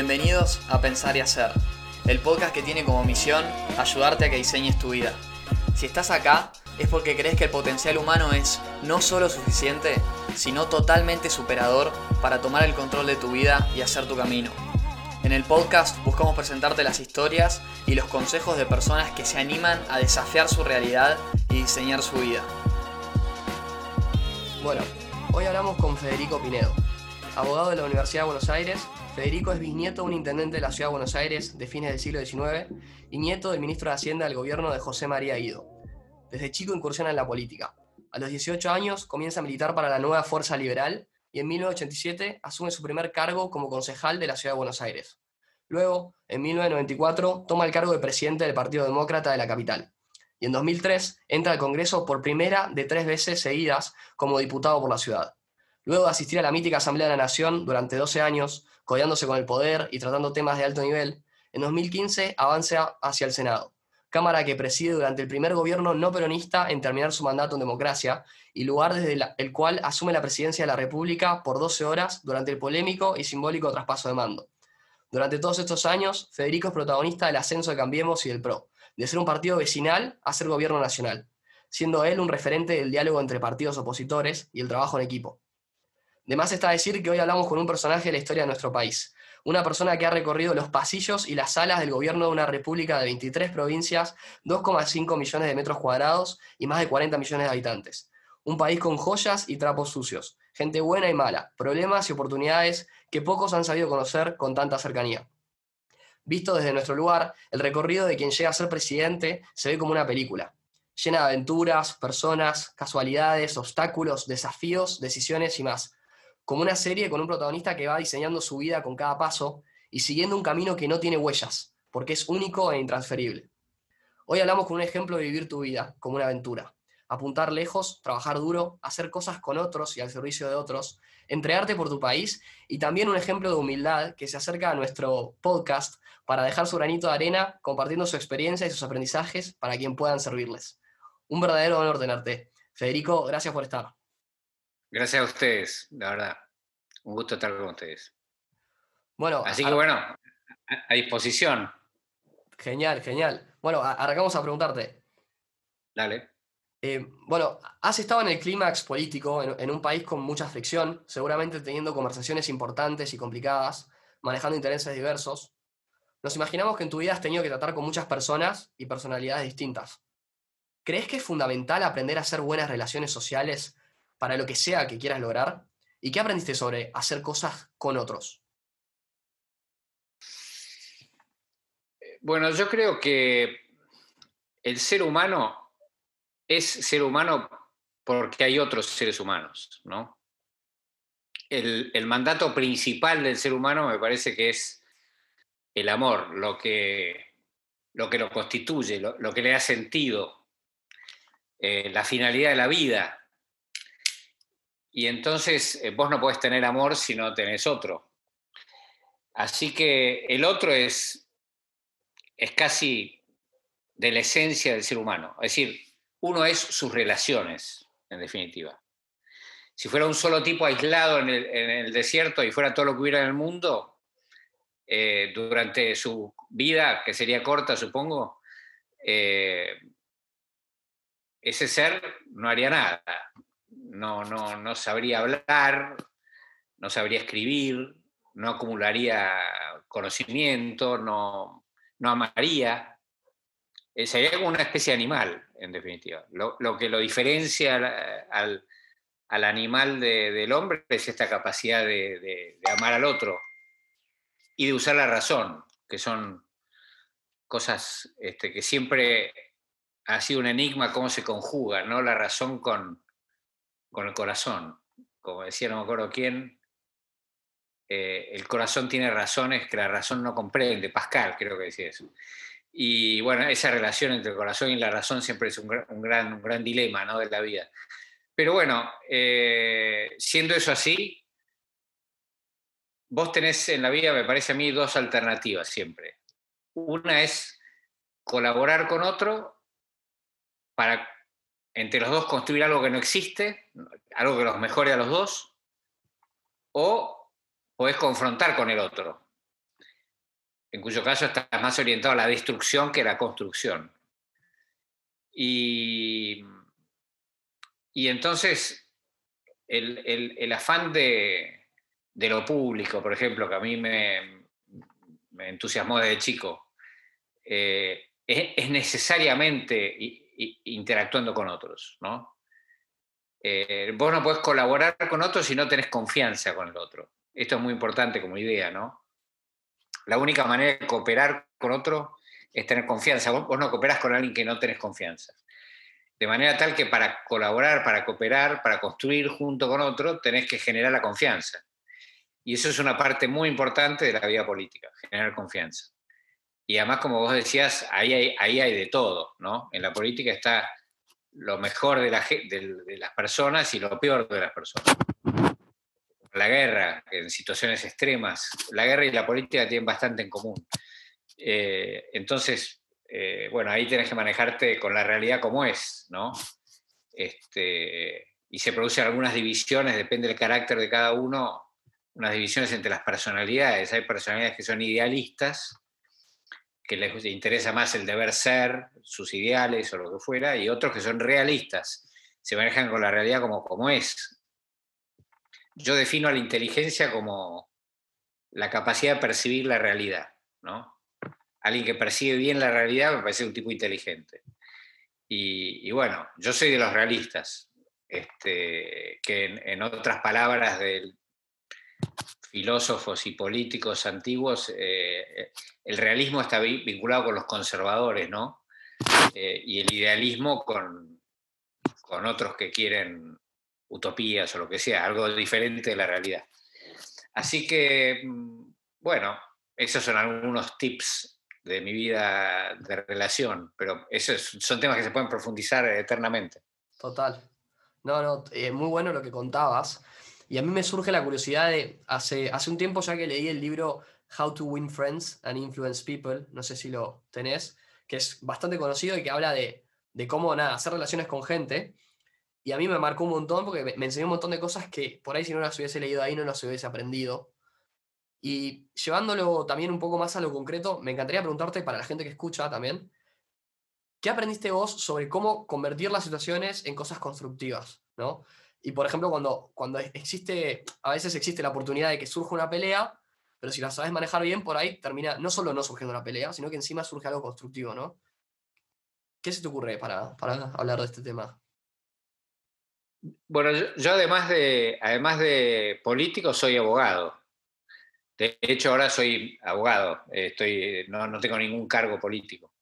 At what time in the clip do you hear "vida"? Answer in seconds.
4.92-5.12, 13.32-13.68, 22.16-22.40, 118.58-118.82, 125.60-125.96, 166.98-167.12, 202.68-203.19, 226.50-227.02, 277.40-277.68, 283.90-284.12, 344.26-344.44, 421.92-422.74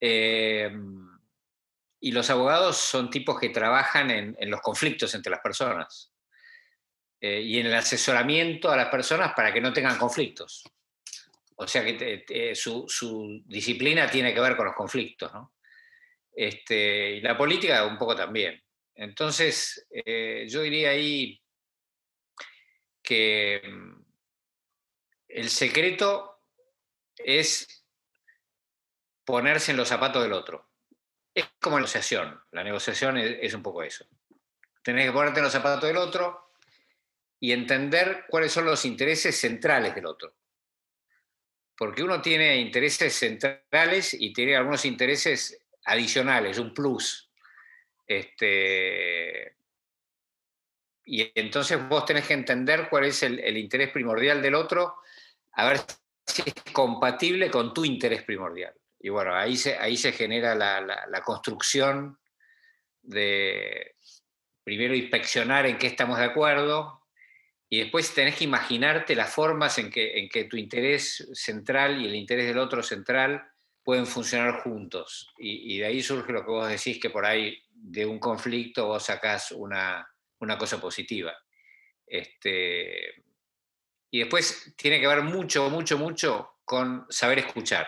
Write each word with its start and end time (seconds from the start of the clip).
Eh, 0.00 0.70
y 2.00 2.12
los 2.12 2.28
abogados 2.30 2.76
son 2.76 3.10
tipos 3.10 3.38
que 3.38 3.48
trabajan 3.48 4.10
en, 4.10 4.50
los 4.50 4.60
conflictos 4.60 5.14
entre 5.14 5.30
las 5.30 5.40
personas 5.40 6.12
eh, 7.20 7.40
y 7.40 7.58
en 7.58 7.66
el 7.66 7.74
asesoramiento 7.74 8.70
a 8.70 8.76
las 8.76 8.88
personas 8.88 9.32
para 9.34 9.52
que 9.52 9.60
no 9.60 9.72
tengan 9.72 9.98
conflictos. 9.98 10.64
O 11.56 11.66
sea 11.66 11.84
que 11.84 12.52
su, 12.54 13.42
disciplina 13.46 14.10
tiene 14.10 14.34
que 14.34 14.40
ver 14.40 14.56
con 14.56 14.66
los 14.66 14.74
conflictos, 14.74 15.32
¿no? 15.32 15.54
Este, 16.34 17.12
y 17.12 17.20
la 17.22 17.36
política 17.36 17.86
un 17.86 17.96
poco 17.96 18.14
también. 18.14 18.62
Entonces, 18.94 19.86
eh, 19.90 20.46
yo 20.46 20.60
diría 20.60 20.90
ahí 20.90 21.42
que 23.02 23.62
mm, 23.64 24.04
el 25.28 25.48
secreto 25.48 26.42
es 27.16 27.86
ponerse 29.24 29.70
en 29.70 29.78
los 29.78 29.88
zapatos 29.88 30.22
del 30.22 30.34
otro 30.34 30.65
es 31.36 31.50
como 31.60 31.76
negociación. 31.76 32.40
La 32.52 32.64
negociación 32.64 33.18
es, 33.18 33.52
un 33.52 33.62
poco 33.62 33.82
eso. 33.82 34.06
Tenés 34.82 35.06
que 35.06 35.12
ponerte 35.12 35.40
en 35.40 35.44
los 35.44 35.52
zapatos 35.52 35.86
del 35.86 35.98
otro 35.98 36.52
y 37.38 37.52
entender 37.52 38.24
cuáles 38.28 38.52
son 38.52 38.64
los 38.64 38.86
intereses 38.86 39.38
centrales 39.38 39.94
del 39.94 40.06
otro. 40.06 40.34
Porque 41.76 42.02
uno 42.02 42.22
tiene 42.22 42.56
intereses 42.56 43.14
centrales 43.14 44.14
y 44.14 44.32
tiene 44.32 44.56
algunos 44.56 44.86
intereses 44.86 45.60
adicionales, 45.84 46.58
un 46.58 46.72
plus. 46.72 47.30
Este, 48.06 49.56
y 51.04 51.30
entonces 51.38 51.86
vos 51.86 52.06
tenés 52.06 52.26
que 52.26 52.32
entender 52.32 52.88
cuál 52.88 53.04
es 53.04 53.22
el, 53.22 53.40
el 53.40 53.58
interés 53.58 53.90
primordial 53.90 54.40
del 54.40 54.54
otro, 54.54 55.02
a 55.52 55.68
ver 55.68 55.80
si 56.26 56.42
es 56.46 56.54
compatible 56.72 57.50
con 57.50 57.74
tu 57.74 57.84
interés 57.84 58.22
primordial. 58.22 58.74
Y 59.06 59.08
bueno, 59.08 59.36
ahí 59.36 59.56
se, 59.56 59.76
ahí 59.78 59.96
se 59.96 60.10
genera 60.10 60.56
la, 60.56 61.22
construcción 61.24 62.18
de 63.02 63.94
primero 64.64 64.96
inspeccionar 64.96 65.64
en 65.66 65.78
qué 65.78 65.86
estamos 65.86 66.18
de 66.18 66.24
acuerdo 66.24 67.06
y 67.70 67.78
después 67.78 68.12
tenés 68.12 68.34
que 68.34 68.42
imaginarte 68.42 69.14
las 69.14 69.32
formas 69.32 69.78
en 69.78 69.92
que, 69.92 70.18
en 70.18 70.28
que 70.28 70.46
tu 70.46 70.56
interés 70.56 71.28
central 71.34 72.02
y 72.02 72.06
el 72.06 72.16
interés 72.16 72.48
del 72.48 72.58
otro 72.58 72.82
central 72.82 73.48
pueden 73.84 74.08
funcionar 74.08 74.60
juntos. 74.62 75.32
Y, 75.38 75.78
de 75.78 75.86
ahí 75.86 76.02
surge 76.02 76.32
lo 76.32 76.44
que 76.44 76.50
vos 76.50 76.68
decís, 76.68 76.98
que 77.00 77.10
por 77.10 77.24
ahí 77.24 77.62
de 77.70 78.04
un 78.04 78.18
conflicto 78.18 78.88
vos 78.88 79.04
sacás 79.04 79.52
una, 79.52 80.04
una 80.40 80.58
cosa 80.58 80.80
positiva. 80.80 81.32
Este, 82.04 83.22
y 84.10 84.18
después 84.18 84.74
tiene 84.76 85.00
que 85.00 85.06
ver 85.06 85.22
mucho, 85.22 85.70
mucho, 85.70 85.96
mucho 85.96 86.56
con 86.64 87.06
saber 87.08 87.38
escuchar 87.38 87.86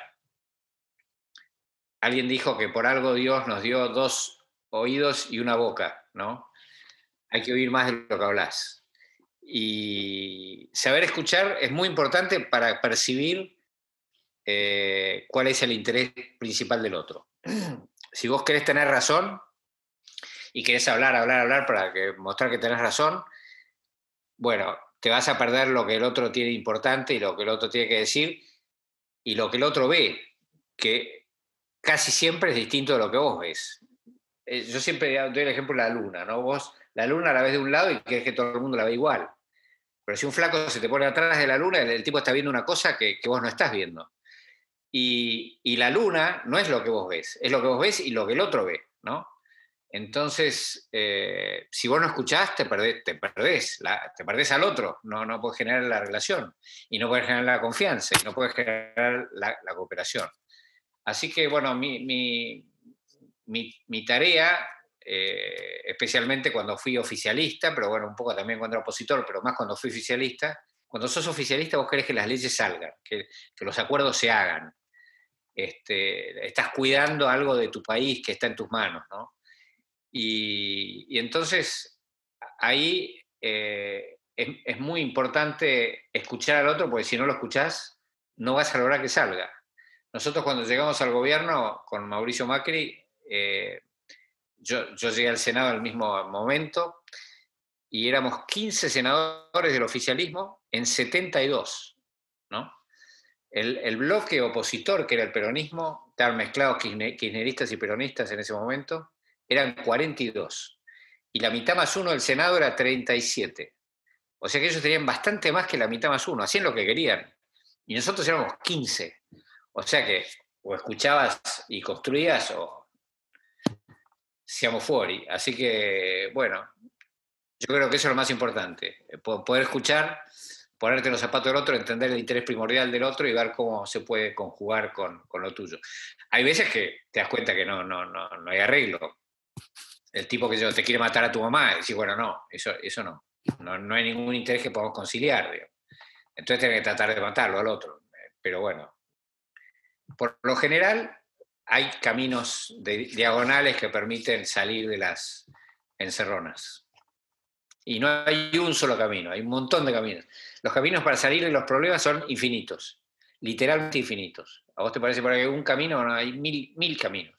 alguien 2.01 2.29
dijo 2.29 2.57
que 2.57 2.69
por 2.69 2.87
algo 2.87 3.15
Dios 3.15 3.47
nos 3.47 3.63
dio 3.63 3.89
dos 3.89 4.47
oídos 4.71 5.31
y 5.31 5.41
una 5.41 5.57
boca, 5.57 6.07
¿no? 6.15 6.49
Hay 7.31 7.43
que 7.43 7.53
oír 7.53 7.71
más 7.71 7.87
de 7.87 8.07
lo 8.09 8.19
que 8.19 8.25
hablas. 8.25 8.87
Y 9.43 10.71
saber 10.73 11.05
escuchar 11.05 11.59
es 11.61 11.71
muy 11.71 11.89
importante 11.89 12.41
para 12.41 12.81
percibir 12.81 13.59
eh, 14.45 15.27
cuál 15.29 15.49
es 15.49 15.63
el 15.63 15.73
interés 15.73 16.13
principal 16.39 16.83
del 16.83 16.95
otro. 16.95 17.29
Si 18.11 18.27
vos 18.27 18.43
querés 18.43 18.65
tener 18.65 18.89
razón 18.89 19.39
y 20.55 20.63
querés 20.63 20.89
hablar, 20.89 21.15
hablar, 21.15 21.41
hablar 21.41 21.67
para 21.67 21.93
que, 21.93 22.15
mostrar 22.15 22.51
que 22.51 22.57
tenés 22.57 22.79
razón, 22.79 23.23
bueno, 24.39 24.79
te 24.99 25.11
vas 25.11 25.29
a 25.29 25.37
perder 25.37 25.69
lo 25.69 25.87
que 25.87 25.97
el 25.97 26.03
otro 26.03 26.33
tiene 26.33 26.51
importante 26.53 27.13
y 27.13 27.19
lo 27.19 27.37
que 27.37 27.43
el 27.43 27.51
otro 27.51 27.69
tiene 27.69 27.87
que 27.87 27.99
decir 27.99 28.43
y 29.23 29.35
lo 29.35 29.51
que 29.51 29.59
el 29.59 29.63
otro 29.63 29.89
ve, 29.89 30.19
que 30.75 31.18
casi 31.89 32.13
siempre 32.13 32.51
es 32.51 32.57
distinto 32.57 32.93
de 32.93 32.99
lo 32.99 33.11
que 33.11 33.17
vos 33.17 33.41
ves. 33.41 33.81
Eh, 34.45 34.63
yo 34.63 34.79
siempre 34.79 35.19
doy 35.31 35.43
el 35.43 35.49
ejemplo 35.49 35.75
de 35.75 35.89
la 35.89 35.95
luna, 35.95 36.23
¿no? 36.27 36.43
Vos 36.43 36.75
la 36.93 37.07
luna 37.07 37.33
la 37.33 37.41
ves 37.41 37.53
de 37.53 37.59
un 37.59 37.73
lado 37.73 37.91
y 37.91 38.01
querés 38.01 38.25
que 38.25 38.33
todo 38.33 38.53
el 38.53 38.61
mundo 38.61 38.77
la 38.77 38.85
ve 38.85 38.93
igual. 38.93 39.27
Pero 40.05 40.19
si 40.19 40.27
un 40.27 40.33
flaco 40.33 40.69
se 40.69 40.81
te 40.81 40.89
pone 40.91 41.07
atrás 41.07 41.39
de 41.39 41.47
la 41.47 41.57
luna, 41.57 41.79
el, 41.79 42.03
tipo 42.03 42.19
está 42.19 42.33
viendo 42.33 42.51
una 42.51 42.63
cosa 42.63 42.99
que, 42.99 43.19
vos 43.25 43.41
no 43.41 43.49
estás 43.49 43.73
viendo. 43.73 44.11
Y, 44.93 45.59
y, 45.63 45.79
la 45.79 45.89
luna 45.89 46.43
no 46.45 46.59
es 46.59 46.69
lo 46.69 46.85
que 46.85 46.91
vos 46.91 47.09
ves, 47.09 47.39
es 47.41 47.51
lo 47.51 47.63
que 47.63 47.69
vos 47.69 47.81
ves 47.81 48.01
y 48.01 48.11
lo 48.11 48.27
que 48.27 48.35
el 48.35 48.41
otro 48.41 48.67
ve, 48.67 48.81
¿no? 49.03 49.27
Entonces, 49.91 50.89
eh, 50.93 51.67
si 51.71 51.89
vos 51.89 52.01
no 52.01 52.09
escuchás, 52.09 52.55
te 52.55 52.67
perdés, 52.67 53.03
te 53.05 53.15
perdés, 53.15 53.79
te 53.79 54.55
al 54.55 54.63
otro, 54.65 54.99
no, 55.05 55.25
no 55.25 55.41
puedes 55.41 55.57
generar 55.57 55.83
la 55.85 56.01
relación, 56.01 56.55
y 56.91 56.99
no 56.99 57.09
puedes 57.09 57.25
generar 57.25 57.45
la 57.45 57.61
confianza, 57.61 58.15
y 58.21 58.25
no 58.25 58.35
puedes 58.35 58.53
generar 58.53 59.29
la, 59.33 59.57
cooperación. 59.75 60.29
Así 61.05 61.33
que, 61.33 61.49
bueno, 61.49 61.75
mi, 61.75 62.05
mi, 63.47 64.05
tarea, 64.05 64.69
eh, 65.05 65.81
especialmente 65.85 66.53
cuando 66.53 66.77
fui 66.77 66.99
oficialista, 66.99 67.75
pero 67.75 67.89
bueno, 67.89 68.09
un 68.09 68.17
poco 68.17 68.35
también 68.35 68.59
cuando 68.59 68.77
era 68.77 68.83
opositor, 68.83 69.25
pero 69.27 69.41
más 69.43 69.55
cuando 69.57 69.77
fui 69.77 69.91
oficialista, 69.91 70.59
cuando 70.87 71.09
sos 71.09 71.27
oficialista 71.27 71.77
vos 71.77 71.89
querés 71.89 72.07
que 72.07 72.13
las 72.13 72.27
leyes 72.27 72.55
salgan, 72.55 72.93
que, 73.03 73.27
que 73.55 73.65
los 73.65 73.79
acuerdos 73.79 74.17
se 74.17 74.31
hagan. 74.31 74.73
Este, 75.55 76.47
estás 76.47 76.71
cuidando 76.73 77.29
algo 77.29 77.57
de 77.57 77.67
tu 77.67 77.83
país 77.83 78.23
que 78.25 78.33
está 78.33 78.47
en 78.47 78.55
tus 78.55 78.71
manos, 78.71 79.03
¿no? 79.11 79.33
Y, 80.13 81.19
entonces 81.19 82.01
ahí 82.61 83.21
eh, 83.41 84.19
es, 84.37 84.79
muy 84.79 85.01
importante 85.01 86.07
escuchar 86.13 86.59
al 86.59 86.69
otro, 86.69 86.89
porque 86.89 87.05
si 87.05 87.17
no 87.17 87.27
lo 87.27 87.33
escuchás, 87.33 88.01
no 88.37 88.55
vas 88.55 88.73
a 88.75 88.79
lograr 88.79 89.03
que 89.03 89.09
salga. 89.09 89.51
Nosotros 90.13 90.43
cuando 90.43 90.65
llegamos 90.65 91.01
al 91.01 91.13
gobierno 91.13 91.83
con 91.85 92.09
Mauricio 92.09 92.47
Macri, 92.47 92.99
eh, 93.29 93.83
yo, 94.59 94.95
llegué 94.95 95.29
al 95.29 95.39
Senado 95.39 95.69
al 95.69 95.83
mismo 95.83 96.25
momento 96.29 97.03
y 97.91 98.09
éramos 98.09 98.45
15 98.47 98.89
senadores 98.91 99.73
del 99.73 99.83
oficialismo 99.83 100.63
en 100.71 100.87
72, 100.87 101.97
¿no? 102.51 102.73
El, 103.51 103.79
el 103.79 103.97
bloque 103.97 104.41
opositor, 104.41 105.07
que 105.07 105.15
era 105.15 105.25
el 105.25 105.33
peronismo, 105.33 106.09
estaban 106.11 106.37
mezclados 106.37 106.79
kirchneristas 106.79 107.73
y 107.73 107.77
peronistas 107.77 108.31
en 108.31 108.41
ese 108.41 108.53
momento, 108.53 109.13
eran 109.49 109.75
42. 109.75 110.81
Y 111.33 111.41
la 111.41 111.51
mitad 111.51 111.77
más 111.77 111.97
uno 111.97 112.11
del 112.11 112.21
Senado 112.21 112.57
era 112.57 112.75
37. 112.75 113.75
O 114.41 114.49
sea 114.49 114.61
que 114.61 114.69
ellos 114.69 114.83
tenían 114.83 115.07
bastante 115.07 115.51
más 115.51 115.67
que 115.67 115.79
la 115.79 115.89
mitad 115.89 116.11
más 116.11 116.27
uno, 116.29 116.43
hacían 116.43 116.65
lo 116.65 116.75
que 116.75 116.85
querían. 116.85 117.33
Y 117.87 117.95
nosotros 117.95 118.27
éramos 118.29 118.53
15. 118.63 119.17
O 119.79 119.83
sea 119.83 120.05
que 120.05 120.27
o 120.63 120.75
escuchabas 120.75 121.65
y 121.69 121.81
construías 121.81 122.51
o 122.51 122.89
seamos 124.45 124.83
fuori. 124.83 125.25
Así 125.31 125.55
que, 125.55 126.33
bueno, 126.35 126.69
yo 127.61 127.75
creo 127.75 127.89
que 127.89 127.97
eso 127.97 128.09
es 128.09 128.13
lo 128.13 128.17
más 128.17 128.29
importante. 128.31 129.07
Poder 129.23 129.63
escuchar, 129.63 130.21
ponerte 130.77 131.11
los 131.11 131.21
zapatos 131.21 131.53
del 131.53 131.63
otro, 131.63 131.77
entender 131.77 132.11
el 132.11 132.19
interés 132.19 132.43
primordial 132.43 132.91
del 132.91 133.05
otro 133.05 133.29
y 133.29 133.33
ver 133.33 133.53
cómo 133.53 133.87
se 133.87 134.01
puede 134.01 134.35
conjugar 134.35 134.93
con, 134.93 135.21
con 135.29 135.43
lo 135.43 135.55
tuyo. 135.55 135.79
Hay 136.31 136.43
veces 136.43 136.69
que 136.73 137.03
te 137.13 137.21
das 137.21 137.29
cuenta 137.29 137.55
que 137.55 137.65
no, 137.65 137.85
no, 137.85 138.05
no, 138.05 138.29
no 138.29 138.51
hay 138.51 138.59
arreglo 138.59 139.19
el 140.13 140.27
tipo 140.27 140.51
que 140.51 140.57
te 140.57 140.83
quiere 140.83 140.99
matar 140.99 141.23
a 141.23 141.31
tu 141.31 141.41
mamá, 141.41 141.75
y 141.75 141.77
decir, 141.77 141.95
bueno, 141.95 142.17
no, 142.17 142.47
eso, 142.51 142.73
eso 142.83 143.05
no. 143.05 143.27
no. 143.61 143.95
hay 143.95 144.03
ningún 144.03 144.35
interés 144.35 144.61
que 144.61 144.73
podamos 144.73 144.93
conciliar. 144.93 145.53
Entonces 146.35 146.61
tenés 146.61 146.79
que 146.79 146.85
tratar 146.85 147.15
de 147.15 147.21
matarlo 147.21 147.61
al 147.61 147.69
otro. 147.69 148.03
Pero 148.43 148.61
bueno, 148.61 148.98
por 150.17 150.39
lo 150.43 150.57
general 150.57 151.17
hay 151.67 151.91
caminos 152.01 152.75
diagonales 152.81 153.77
que 153.77 153.91
permiten 153.91 154.47
salir 154.47 154.89
de 154.89 154.97
las 154.97 155.47
encerronas. 155.99 156.87
Y 157.85 158.01
no 158.01 158.09
hay 158.09 158.57
un 158.59 158.75
solo 158.75 158.97
camino, 158.97 159.31
hay 159.31 159.41
un 159.41 159.49
montón 159.49 159.85
de 159.85 159.93
caminos. 159.93 160.25
Los 160.63 160.73
caminos 160.73 161.03
para 161.03 161.17
salir 161.17 161.43
de 161.45 161.51
los 161.51 161.65
problemas 161.65 162.03
son 162.03 162.25
infinitos, 162.29 163.01
literalmente 163.41 163.99
infinitos. 163.99 164.65
¿A 164.77 164.83
vos 164.83 164.93
te 164.93 165.01
parece 165.01 165.23
por 165.23 165.33
ahí 165.33 165.45
un 165.45 165.63
camino? 165.63 166.03
No, 166.05 166.13
hay 166.13 166.33
mil, 166.33 166.73
mil 166.77 166.99
caminos. 166.99 167.37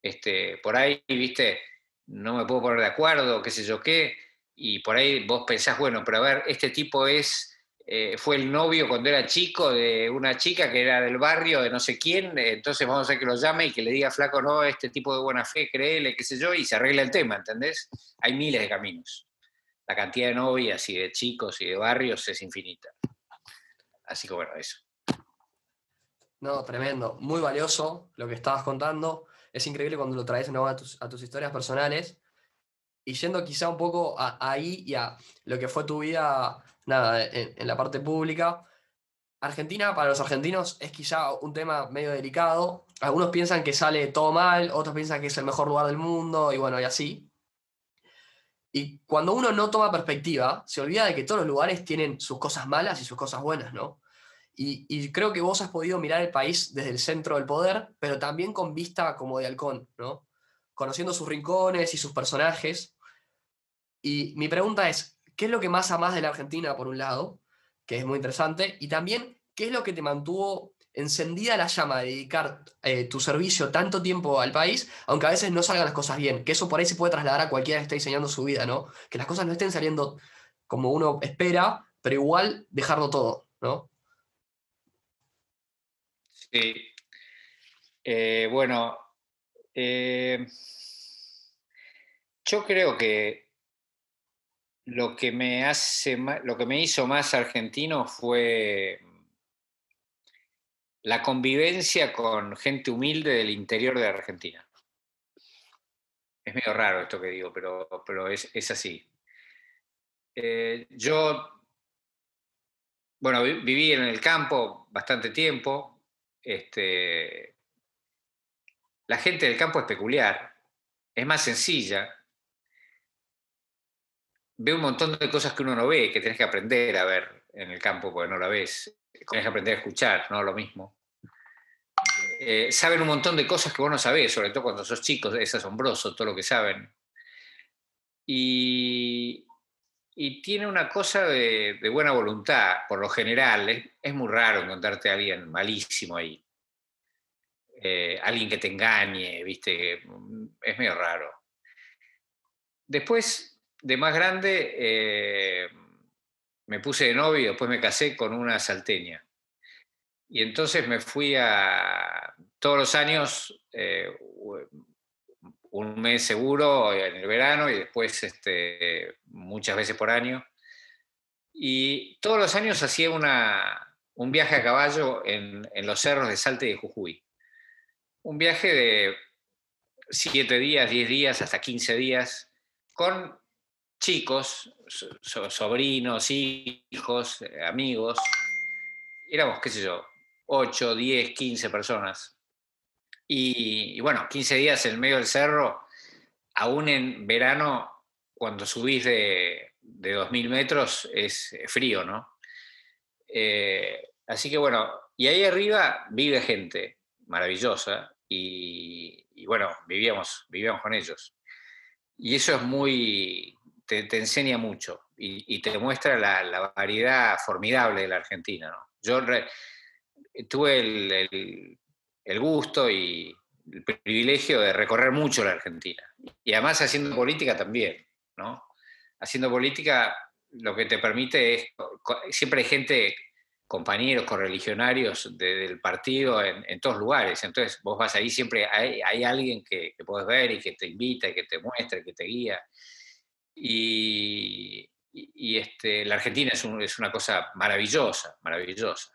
Este, 0.00 0.58
por 0.58 0.76
ahí, 0.76 1.02
viste, 1.08 1.60
no 2.06 2.36
me 2.36 2.46
puedo 2.46 2.62
poner 2.62 2.80
de 2.80 2.86
acuerdo, 2.86 3.42
qué 3.42 3.50
sé 3.50 3.64
yo 3.64 3.80
qué, 3.80 4.16
y 4.54 4.78
por 4.78 4.96
ahí 4.96 5.26
vos 5.26 5.44
pensás, 5.46 5.78
bueno, 5.78 6.02
pero 6.04 6.18
a 6.18 6.20
ver, 6.20 6.42
este 6.46 6.70
tipo 6.70 7.06
es, 7.06 7.55
eh, 7.88 8.18
fue 8.18 8.34
el 8.34 8.50
novio 8.50 8.88
cuando 8.88 9.08
era 9.08 9.24
chico 9.26 9.70
de 9.70 10.10
una 10.10 10.36
chica 10.36 10.72
que 10.72 10.82
era 10.82 11.00
del 11.00 11.18
barrio, 11.18 11.62
de 11.62 11.70
no 11.70 11.78
sé 11.78 11.96
quién, 11.96 12.36
entonces 12.36 12.84
vamos 12.84 13.00
a 13.00 13.12
hacer 13.12 13.20
que 13.20 13.26
lo 13.26 13.36
llame 13.36 13.66
y 13.66 13.72
que 13.72 13.80
le 13.82 13.92
diga, 13.92 14.10
flaco, 14.10 14.42
no, 14.42 14.64
este 14.64 14.90
tipo 14.90 15.14
de 15.14 15.22
buena 15.22 15.44
fe, 15.44 15.68
créele, 15.70 16.16
qué 16.16 16.24
sé 16.24 16.36
yo, 16.36 16.52
y 16.52 16.64
se 16.64 16.74
arregla 16.74 17.02
el 17.02 17.12
tema, 17.12 17.36
¿entendés? 17.36 17.88
Hay 18.22 18.34
miles 18.34 18.60
de 18.60 18.68
caminos. 18.68 19.28
La 19.86 19.94
cantidad 19.94 20.28
de 20.28 20.34
novias 20.34 20.88
y 20.88 20.98
de 20.98 21.12
chicos 21.12 21.60
y 21.60 21.66
de 21.66 21.76
barrios 21.76 22.26
es 22.26 22.42
infinita. 22.42 22.88
Así 24.06 24.26
que 24.26 24.34
bueno, 24.34 24.50
eso. 24.56 24.78
No, 26.40 26.64
tremendo, 26.64 27.16
muy 27.20 27.40
valioso 27.40 28.10
lo 28.16 28.26
que 28.26 28.34
estabas 28.34 28.64
contando 28.64 29.26
es 29.52 29.64
increíble 29.68 29.96
cuando 29.96 30.16
lo 30.16 30.24
traes 30.24 30.48
a 30.48 30.68
a 30.68 31.08
tus 31.08 31.22
historias 31.22 31.52
personales. 31.52 32.18
Y 33.06 33.14
yendo 33.14 33.44
quizá 33.44 33.68
un 33.68 33.76
poco 33.76 34.16
ahí 34.18 34.82
y 34.84 34.94
a 34.94 35.16
lo 35.44 35.58
que 35.58 35.68
fue 35.68 35.84
tu 35.84 36.00
vida, 36.00 36.62
nada, 36.86 37.24
en, 37.24 37.66
la 37.66 37.76
parte 37.76 38.00
pública. 38.00 38.64
Argentina, 39.40 39.94
para 39.94 40.08
los 40.08 40.20
argentinos, 40.20 40.76
es 40.80 40.90
quizá 40.90 41.32
un 41.34 41.52
tema 41.52 41.88
medio 41.88 42.10
delicado. 42.10 42.84
Algunos 43.00 43.30
piensan 43.30 43.62
que 43.62 43.72
sale 43.72 44.08
todo 44.08 44.32
mal, 44.32 44.72
otros 44.72 44.92
piensan 44.94 45.20
que 45.20 45.28
es 45.28 45.38
el 45.38 45.44
mejor 45.44 45.68
lugar 45.68 45.86
del 45.86 45.98
mundo, 45.98 46.52
y 46.52 46.56
bueno, 46.58 46.80
y 46.80 46.84
así. 46.84 47.30
Y 48.72 48.98
cuando 49.06 49.34
uno 49.34 49.52
no 49.52 49.70
toma 49.70 49.92
perspectiva, 49.92 50.64
se 50.66 50.80
olvida 50.80 51.06
de 51.06 51.14
que 51.14 51.22
todos 51.22 51.42
los 51.42 51.46
lugares 51.46 51.84
tienen 51.84 52.20
sus 52.20 52.40
cosas 52.40 52.66
malas 52.66 53.00
y 53.00 53.04
sus 53.04 53.16
cosas 53.16 53.40
buenas, 53.40 53.72
¿no? 53.72 54.00
Y, 54.58 55.12
creo 55.12 55.32
que 55.32 55.42
vos 55.42 55.60
has 55.60 55.68
podido 55.68 55.98
mirar 55.98 56.22
el 56.22 56.30
país 56.30 56.74
desde 56.74 56.90
el 56.90 56.98
centro 56.98 57.36
del 57.36 57.44
poder, 57.44 57.94
pero 57.98 58.18
también 58.18 58.54
con 58.54 58.74
vista 58.74 59.14
como 59.14 59.38
de 59.38 59.46
halcón, 59.46 59.86
¿no? 59.98 60.26
Conociendo 60.72 61.12
sus 61.12 61.28
rincones 61.28 61.92
y 61.92 61.98
sus 61.98 62.12
personajes. 62.12 62.95
Y 64.06 64.34
mi 64.36 64.46
pregunta 64.46 64.88
es, 64.88 65.18
¿qué 65.34 65.46
es 65.46 65.50
lo 65.50 65.58
que 65.58 65.68
más 65.68 65.90
amás 65.90 66.14
de 66.14 66.20
la 66.20 66.28
Argentina, 66.28 66.76
por 66.76 66.86
un 66.86 66.96
lado? 66.96 67.40
Que 67.86 67.98
es 67.98 68.06
muy 68.06 68.14
interesante. 68.14 68.76
Y 68.78 68.86
también, 68.86 69.42
¿qué 69.56 69.64
es 69.64 69.72
lo 69.72 69.82
que 69.82 69.92
te 69.92 70.00
mantuvo 70.00 70.76
encendida 70.92 71.56
la 71.56 71.66
llama 71.66 71.98
de 71.98 72.10
dedicar 72.10 72.62
eh, 72.82 73.08
tu 73.08 73.18
servicio 73.18 73.72
tanto 73.72 74.02
tiempo 74.02 74.40
al 74.40 74.52
país, 74.52 74.88
aunque 75.08 75.26
a 75.26 75.30
veces 75.30 75.50
no 75.50 75.60
salgan 75.60 75.86
las 75.86 75.92
cosas 75.92 76.18
bien? 76.18 76.44
Que 76.44 76.52
eso 76.52 76.68
por 76.68 76.78
ahí 76.78 76.86
se 76.86 76.94
puede 76.94 77.10
trasladar 77.10 77.40
a 77.40 77.50
cualquiera 77.50 77.80
que 77.80 77.82
esté 77.82 77.94
diseñando 77.96 78.28
su 78.28 78.44
vida, 78.44 78.64
¿no? 78.64 78.86
Que 79.10 79.18
las 79.18 79.26
cosas 79.26 79.44
no 79.44 79.50
estén 79.50 79.72
saliendo 79.72 80.20
como 80.68 80.92
uno 80.92 81.18
espera, 81.20 81.84
pero 82.00 82.14
igual 82.14 82.64
dejarlo 82.70 83.10
todo, 83.10 83.48
¿no? 83.60 83.90
Sí. 86.30 86.74
Eh, 88.04 88.48
bueno, 88.52 88.96
eh, 89.74 90.46
yo 92.44 92.64
creo 92.64 92.96
que 92.96 93.45
lo 94.86 95.16
que 95.16 95.32
me 95.32 95.64
hace 95.64 96.16
lo 96.16 96.56
que 96.56 96.66
me 96.66 96.80
hizo 96.80 97.06
más 97.06 97.34
argentino 97.34 98.06
fue 98.06 99.00
la 101.02 101.22
convivencia 101.22 102.12
con 102.12 102.56
gente 102.56 102.90
humilde 102.90 103.32
del 103.32 103.50
interior 103.50 103.98
de 103.98 104.08
Argentina. 104.08 104.66
Es 106.44 106.54
medio 106.54 106.72
raro 106.72 107.02
esto 107.02 107.20
que 107.20 107.28
digo, 107.28 107.52
pero, 107.52 107.88
pero 108.04 108.28
es, 108.28 108.70
así. 108.70 109.04
Eh, 110.34 110.86
yo, 110.90 111.62
bueno, 113.20 113.42
viví 113.42 113.92
en 113.92 114.02
el 114.02 114.20
campo 114.20 114.88
bastante 114.90 115.30
tiempo, 115.30 116.02
este, 116.42 117.56
la 119.06 119.18
gente 119.18 119.46
del 119.46 119.56
campo 119.56 119.80
es 119.80 119.86
peculiar, 119.86 120.56
es 121.14 121.26
más 121.26 121.42
sencilla, 121.42 122.12
ve 124.58 124.74
un 124.74 124.80
montón 124.80 125.18
de 125.18 125.30
cosas 125.30 125.52
que 125.52 125.62
uno 125.62 125.74
no 125.74 125.86
ve, 125.86 126.10
que 126.10 126.20
tienes 126.20 126.36
que 126.36 126.44
aprender 126.44 126.96
a 126.96 127.04
ver 127.04 127.44
en 127.52 127.70
el 127.70 127.78
campo 127.78 128.12
porque 128.12 128.30
no 128.30 128.38
la 128.38 128.48
ves, 128.48 128.96
tienes 129.12 129.44
que 129.44 129.48
aprender 129.48 129.74
a 129.74 129.78
escuchar, 129.78 130.26
no 130.30 130.42
lo 130.42 130.54
mismo. 130.54 130.96
Eh, 132.38 132.70
saben 132.70 133.00
un 133.00 133.08
montón 133.08 133.36
de 133.36 133.46
cosas 133.46 133.72
que 133.72 133.82
vos 133.82 133.90
no 133.90 133.98
sabés, 133.98 134.32
sobre 134.32 134.50
todo 134.50 134.64
cuando 134.64 134.84
sos 134.84 135.00
chicos, 135.00 135.34
es 135.34 135.54
asombroso 135.54 136.14
todo 136.14 136.28
lo 136.28 136.34
que 136.34 136.42
saben. 136.42 136.92
Y, 138.26 139.46
y 140.18 140.40
tiene 140.40 140.66
una 140.66 140.88
cosa 140.88 141.26
de, 141.26 141.78
buena 141.92 142.10
voluntad, 142.12 142.78
por 142.88 142.98
lo 142.98 143.08
general. 143.08 143.68
Es, 144.00 144.14
muy 144.14 144.28
raro 144.28 144.62
encontrarte 144.62 145.10
a 145.10 145.12
alguien 145.12 145.50
malísimo 145.50 146.16
ahí. 146.16 146.42
Eh, 147.82 148.18
alguien 148.22 148.48
que 148.48 148.56
te 148.56 148.68
engañe, 148.68 149.44
¿viste? 149.44 150.02
Es 150.62 150.78
medio 150.78 150.94
raro. 150.94 151.30
Después, 152.86 153.55
de 153.82 153.96
más 153.96 154.14
grande, 154.14 154.74
eh, 154.78 155.68
me 156.66 156.80
puse 156.80 157.06
de 157.06 157.14
novio 157.14 157.40
y 157.40 157.46
después 157.46 157.70
me 157.70 157.80
casé 157.80 158.16
con 158.16 158.34
una 158.34 158.58
salteña. 158.58 159.24
Y 160.28 160.42
entonces 160.42 160.86
me 160.88 161.00
fui 161.00 161.36
a 161.36 162.34
todos 162.58 162.78
los 162.78 162.94
años, 162.94 163.60
eh, 163.72 164.08
un 165.70 166.00
mes 166.00 166.24
seguro 166.24 166.92
en 166.92 167.16
el 167.16 167.26
verano 167.26 167.68
y 167.68 167.78
después 167.78 168.22
este, 168.22 169.18
muchas 169.26 169.76
veces 169.76 169.96
por 169.96 170.10
año. 170.10 170.44
Y 171.52 172.18
todos 172.20 172.38
los 172.38 172.54
años 172.54 172.82
hacía 172.82 173.10
una, 173.10 173.96
un 174.14 174.32
viaje 174.32 174.56
a 174.56 174.62
caballo 174.62 175.24
en, 175.24 175.68
los 175.84 176.00
cerros 176.00 176.28
de 176.28 176.36
Salte 176.36 176.66
y 176.66 176.72
de 176.72 176.78
Jujuy. 176.78 177.22
Un 178.22 178.38
viaje 178.38 178.74
de 178.74 179.16
7 180.10 180.58
días, 180.58 180.90
10 180.90 181.08
días, 181.08 181.42
hasta 181.42 181.60
15 181.60 181.96
días, 181.96 182.50
con 182.92 183.38
chicos, 184.06 184.72
sobrinos, 185.48 186.30
hijos, 186.30 187.44
amigos. 187.66 188.16
Éramos, 189.28 189.58
qué 189.60 189.68
sé 189.68 189.82
yo, 189.82 190.06
8, 190.46 190.94
10, 190.94 191.30
15 191.30 191.70
personas. 191.70 192.38
Y, 193.26 194.00
bueno, 194.00 194.28
15 194.30 194.54
días 194.54 194.86
en 194.86 195.00
medio 195.00 195.16
del 195.16 195.26
cerro, 195.26 195.88
aún 196.54 196.88
en 196.88 197.26
verano, 197.26 197.90
cuando 198.32 198.64
subís 198.64 199.02
de, 199.02 199.72
de 199.80 200.16
2.000 200.16 200.48
metros, 200.50 201.10
es 201.12 201.58
frío, 201.66 202.04
¿no? 202.04 202.28
Eh, 203.26 204.12
así 204.28 204.48
que 204.48 204.56
bueno, 204.56 204.88
y 205.16 205.26
ahí 205.26 205.42
arriba 205.42 206.06
vive 206.10 206.40
gente 206.42 206.98
maravillosa 207.26 208.14
y, 208.28 209.44
bueno, 209.46 209.68
vivíamos, 209.88 210.46
vivíamos 210.48 210.80
con 210.80 210.94
ellos. 210.94 211.34
Y 212.16 212.36
eso 212.36 212.54
es 212.54 212.62
muy, 212.62 213.55
te, 213.86 214.18
enseña 214.18 214.58
mucho 214.58 215.00
y, 215.16 215.60
te 215.62 215.78
muestra 215.78 216.18
la, 216.18 216.72
variedad 216.74 217.36
formidable 217.44 218.02
de 218.02 218.08
la 218.08 218.16
Argentina. 218.16 218.68
¿no? 218.68 218.78
Yo 219.02 219.20
tuve 220.48 220.80
el, 222.24 222.40
gusto 222.40 222.90
y 222.90 223.34
el 223.72 223.84
privilegio 223.84 224.60
de 224.60 224.72
recorrer 224.72 225.12
mucho 225.12 225.44
la 225.44 225.52
Argentina. 225.52 226.02
Y 226.42 226.52
además 226.52 226.80
haciendo 226.82 227.14
política 227.14 227.56
también, 227.56 228.06
¿no? 228.36 228.62
Haciendo 229.20 229.48
política 229.48 230.14
lo 230.50 230.74
que 230.74 230.86
te 230.86 230.98
permite 230.98 231.54
es, 231.54 231.66
siempre 232.30 232.60
hay 232.60 232.66
gente, 232.66 233.16
compañeros, 233.66 234.24
correligionarios 234.24 235.36
del 235.36 235.80
partido 235.80 236.42
en, 236.42 236.80
todos 236.80 236.98
lugares. 236.98 237.42
Entonces 237.44 237.80
vos 237.82 237.98
vas 237.98 238.14
ahí, 238.14 238.30
siempre 238.30 238.66
hay, 238.66 239.24
alguien 239.24 239.64
que, 239.64 239.94
que 239.96 240.04
puedes 240.04 240.26
ver 240.26 240.52
y 240.52 240.60
que 240.60 240.72
te 240.72 240.86
invita 240.86 241.28
y 241.28 241.34
que 241.34 241.44
te 241.44 241.58
muestra, 241.58 241.98
y 241.98 242.04
que 242.04 242.12
te 242.12 242.24
guía. 242.24 242.60
Y, 243.56 244.88
este, 245.56 246.04
la 246.04 246.16
Argentina 246.16 246.50
es, 246.52 246.64
es, 246.64 246.98
una 246.98 247.10
cosa 247.10 247.50
maravillosa, 247.54 248.36
maravillosa. 248.42 249.10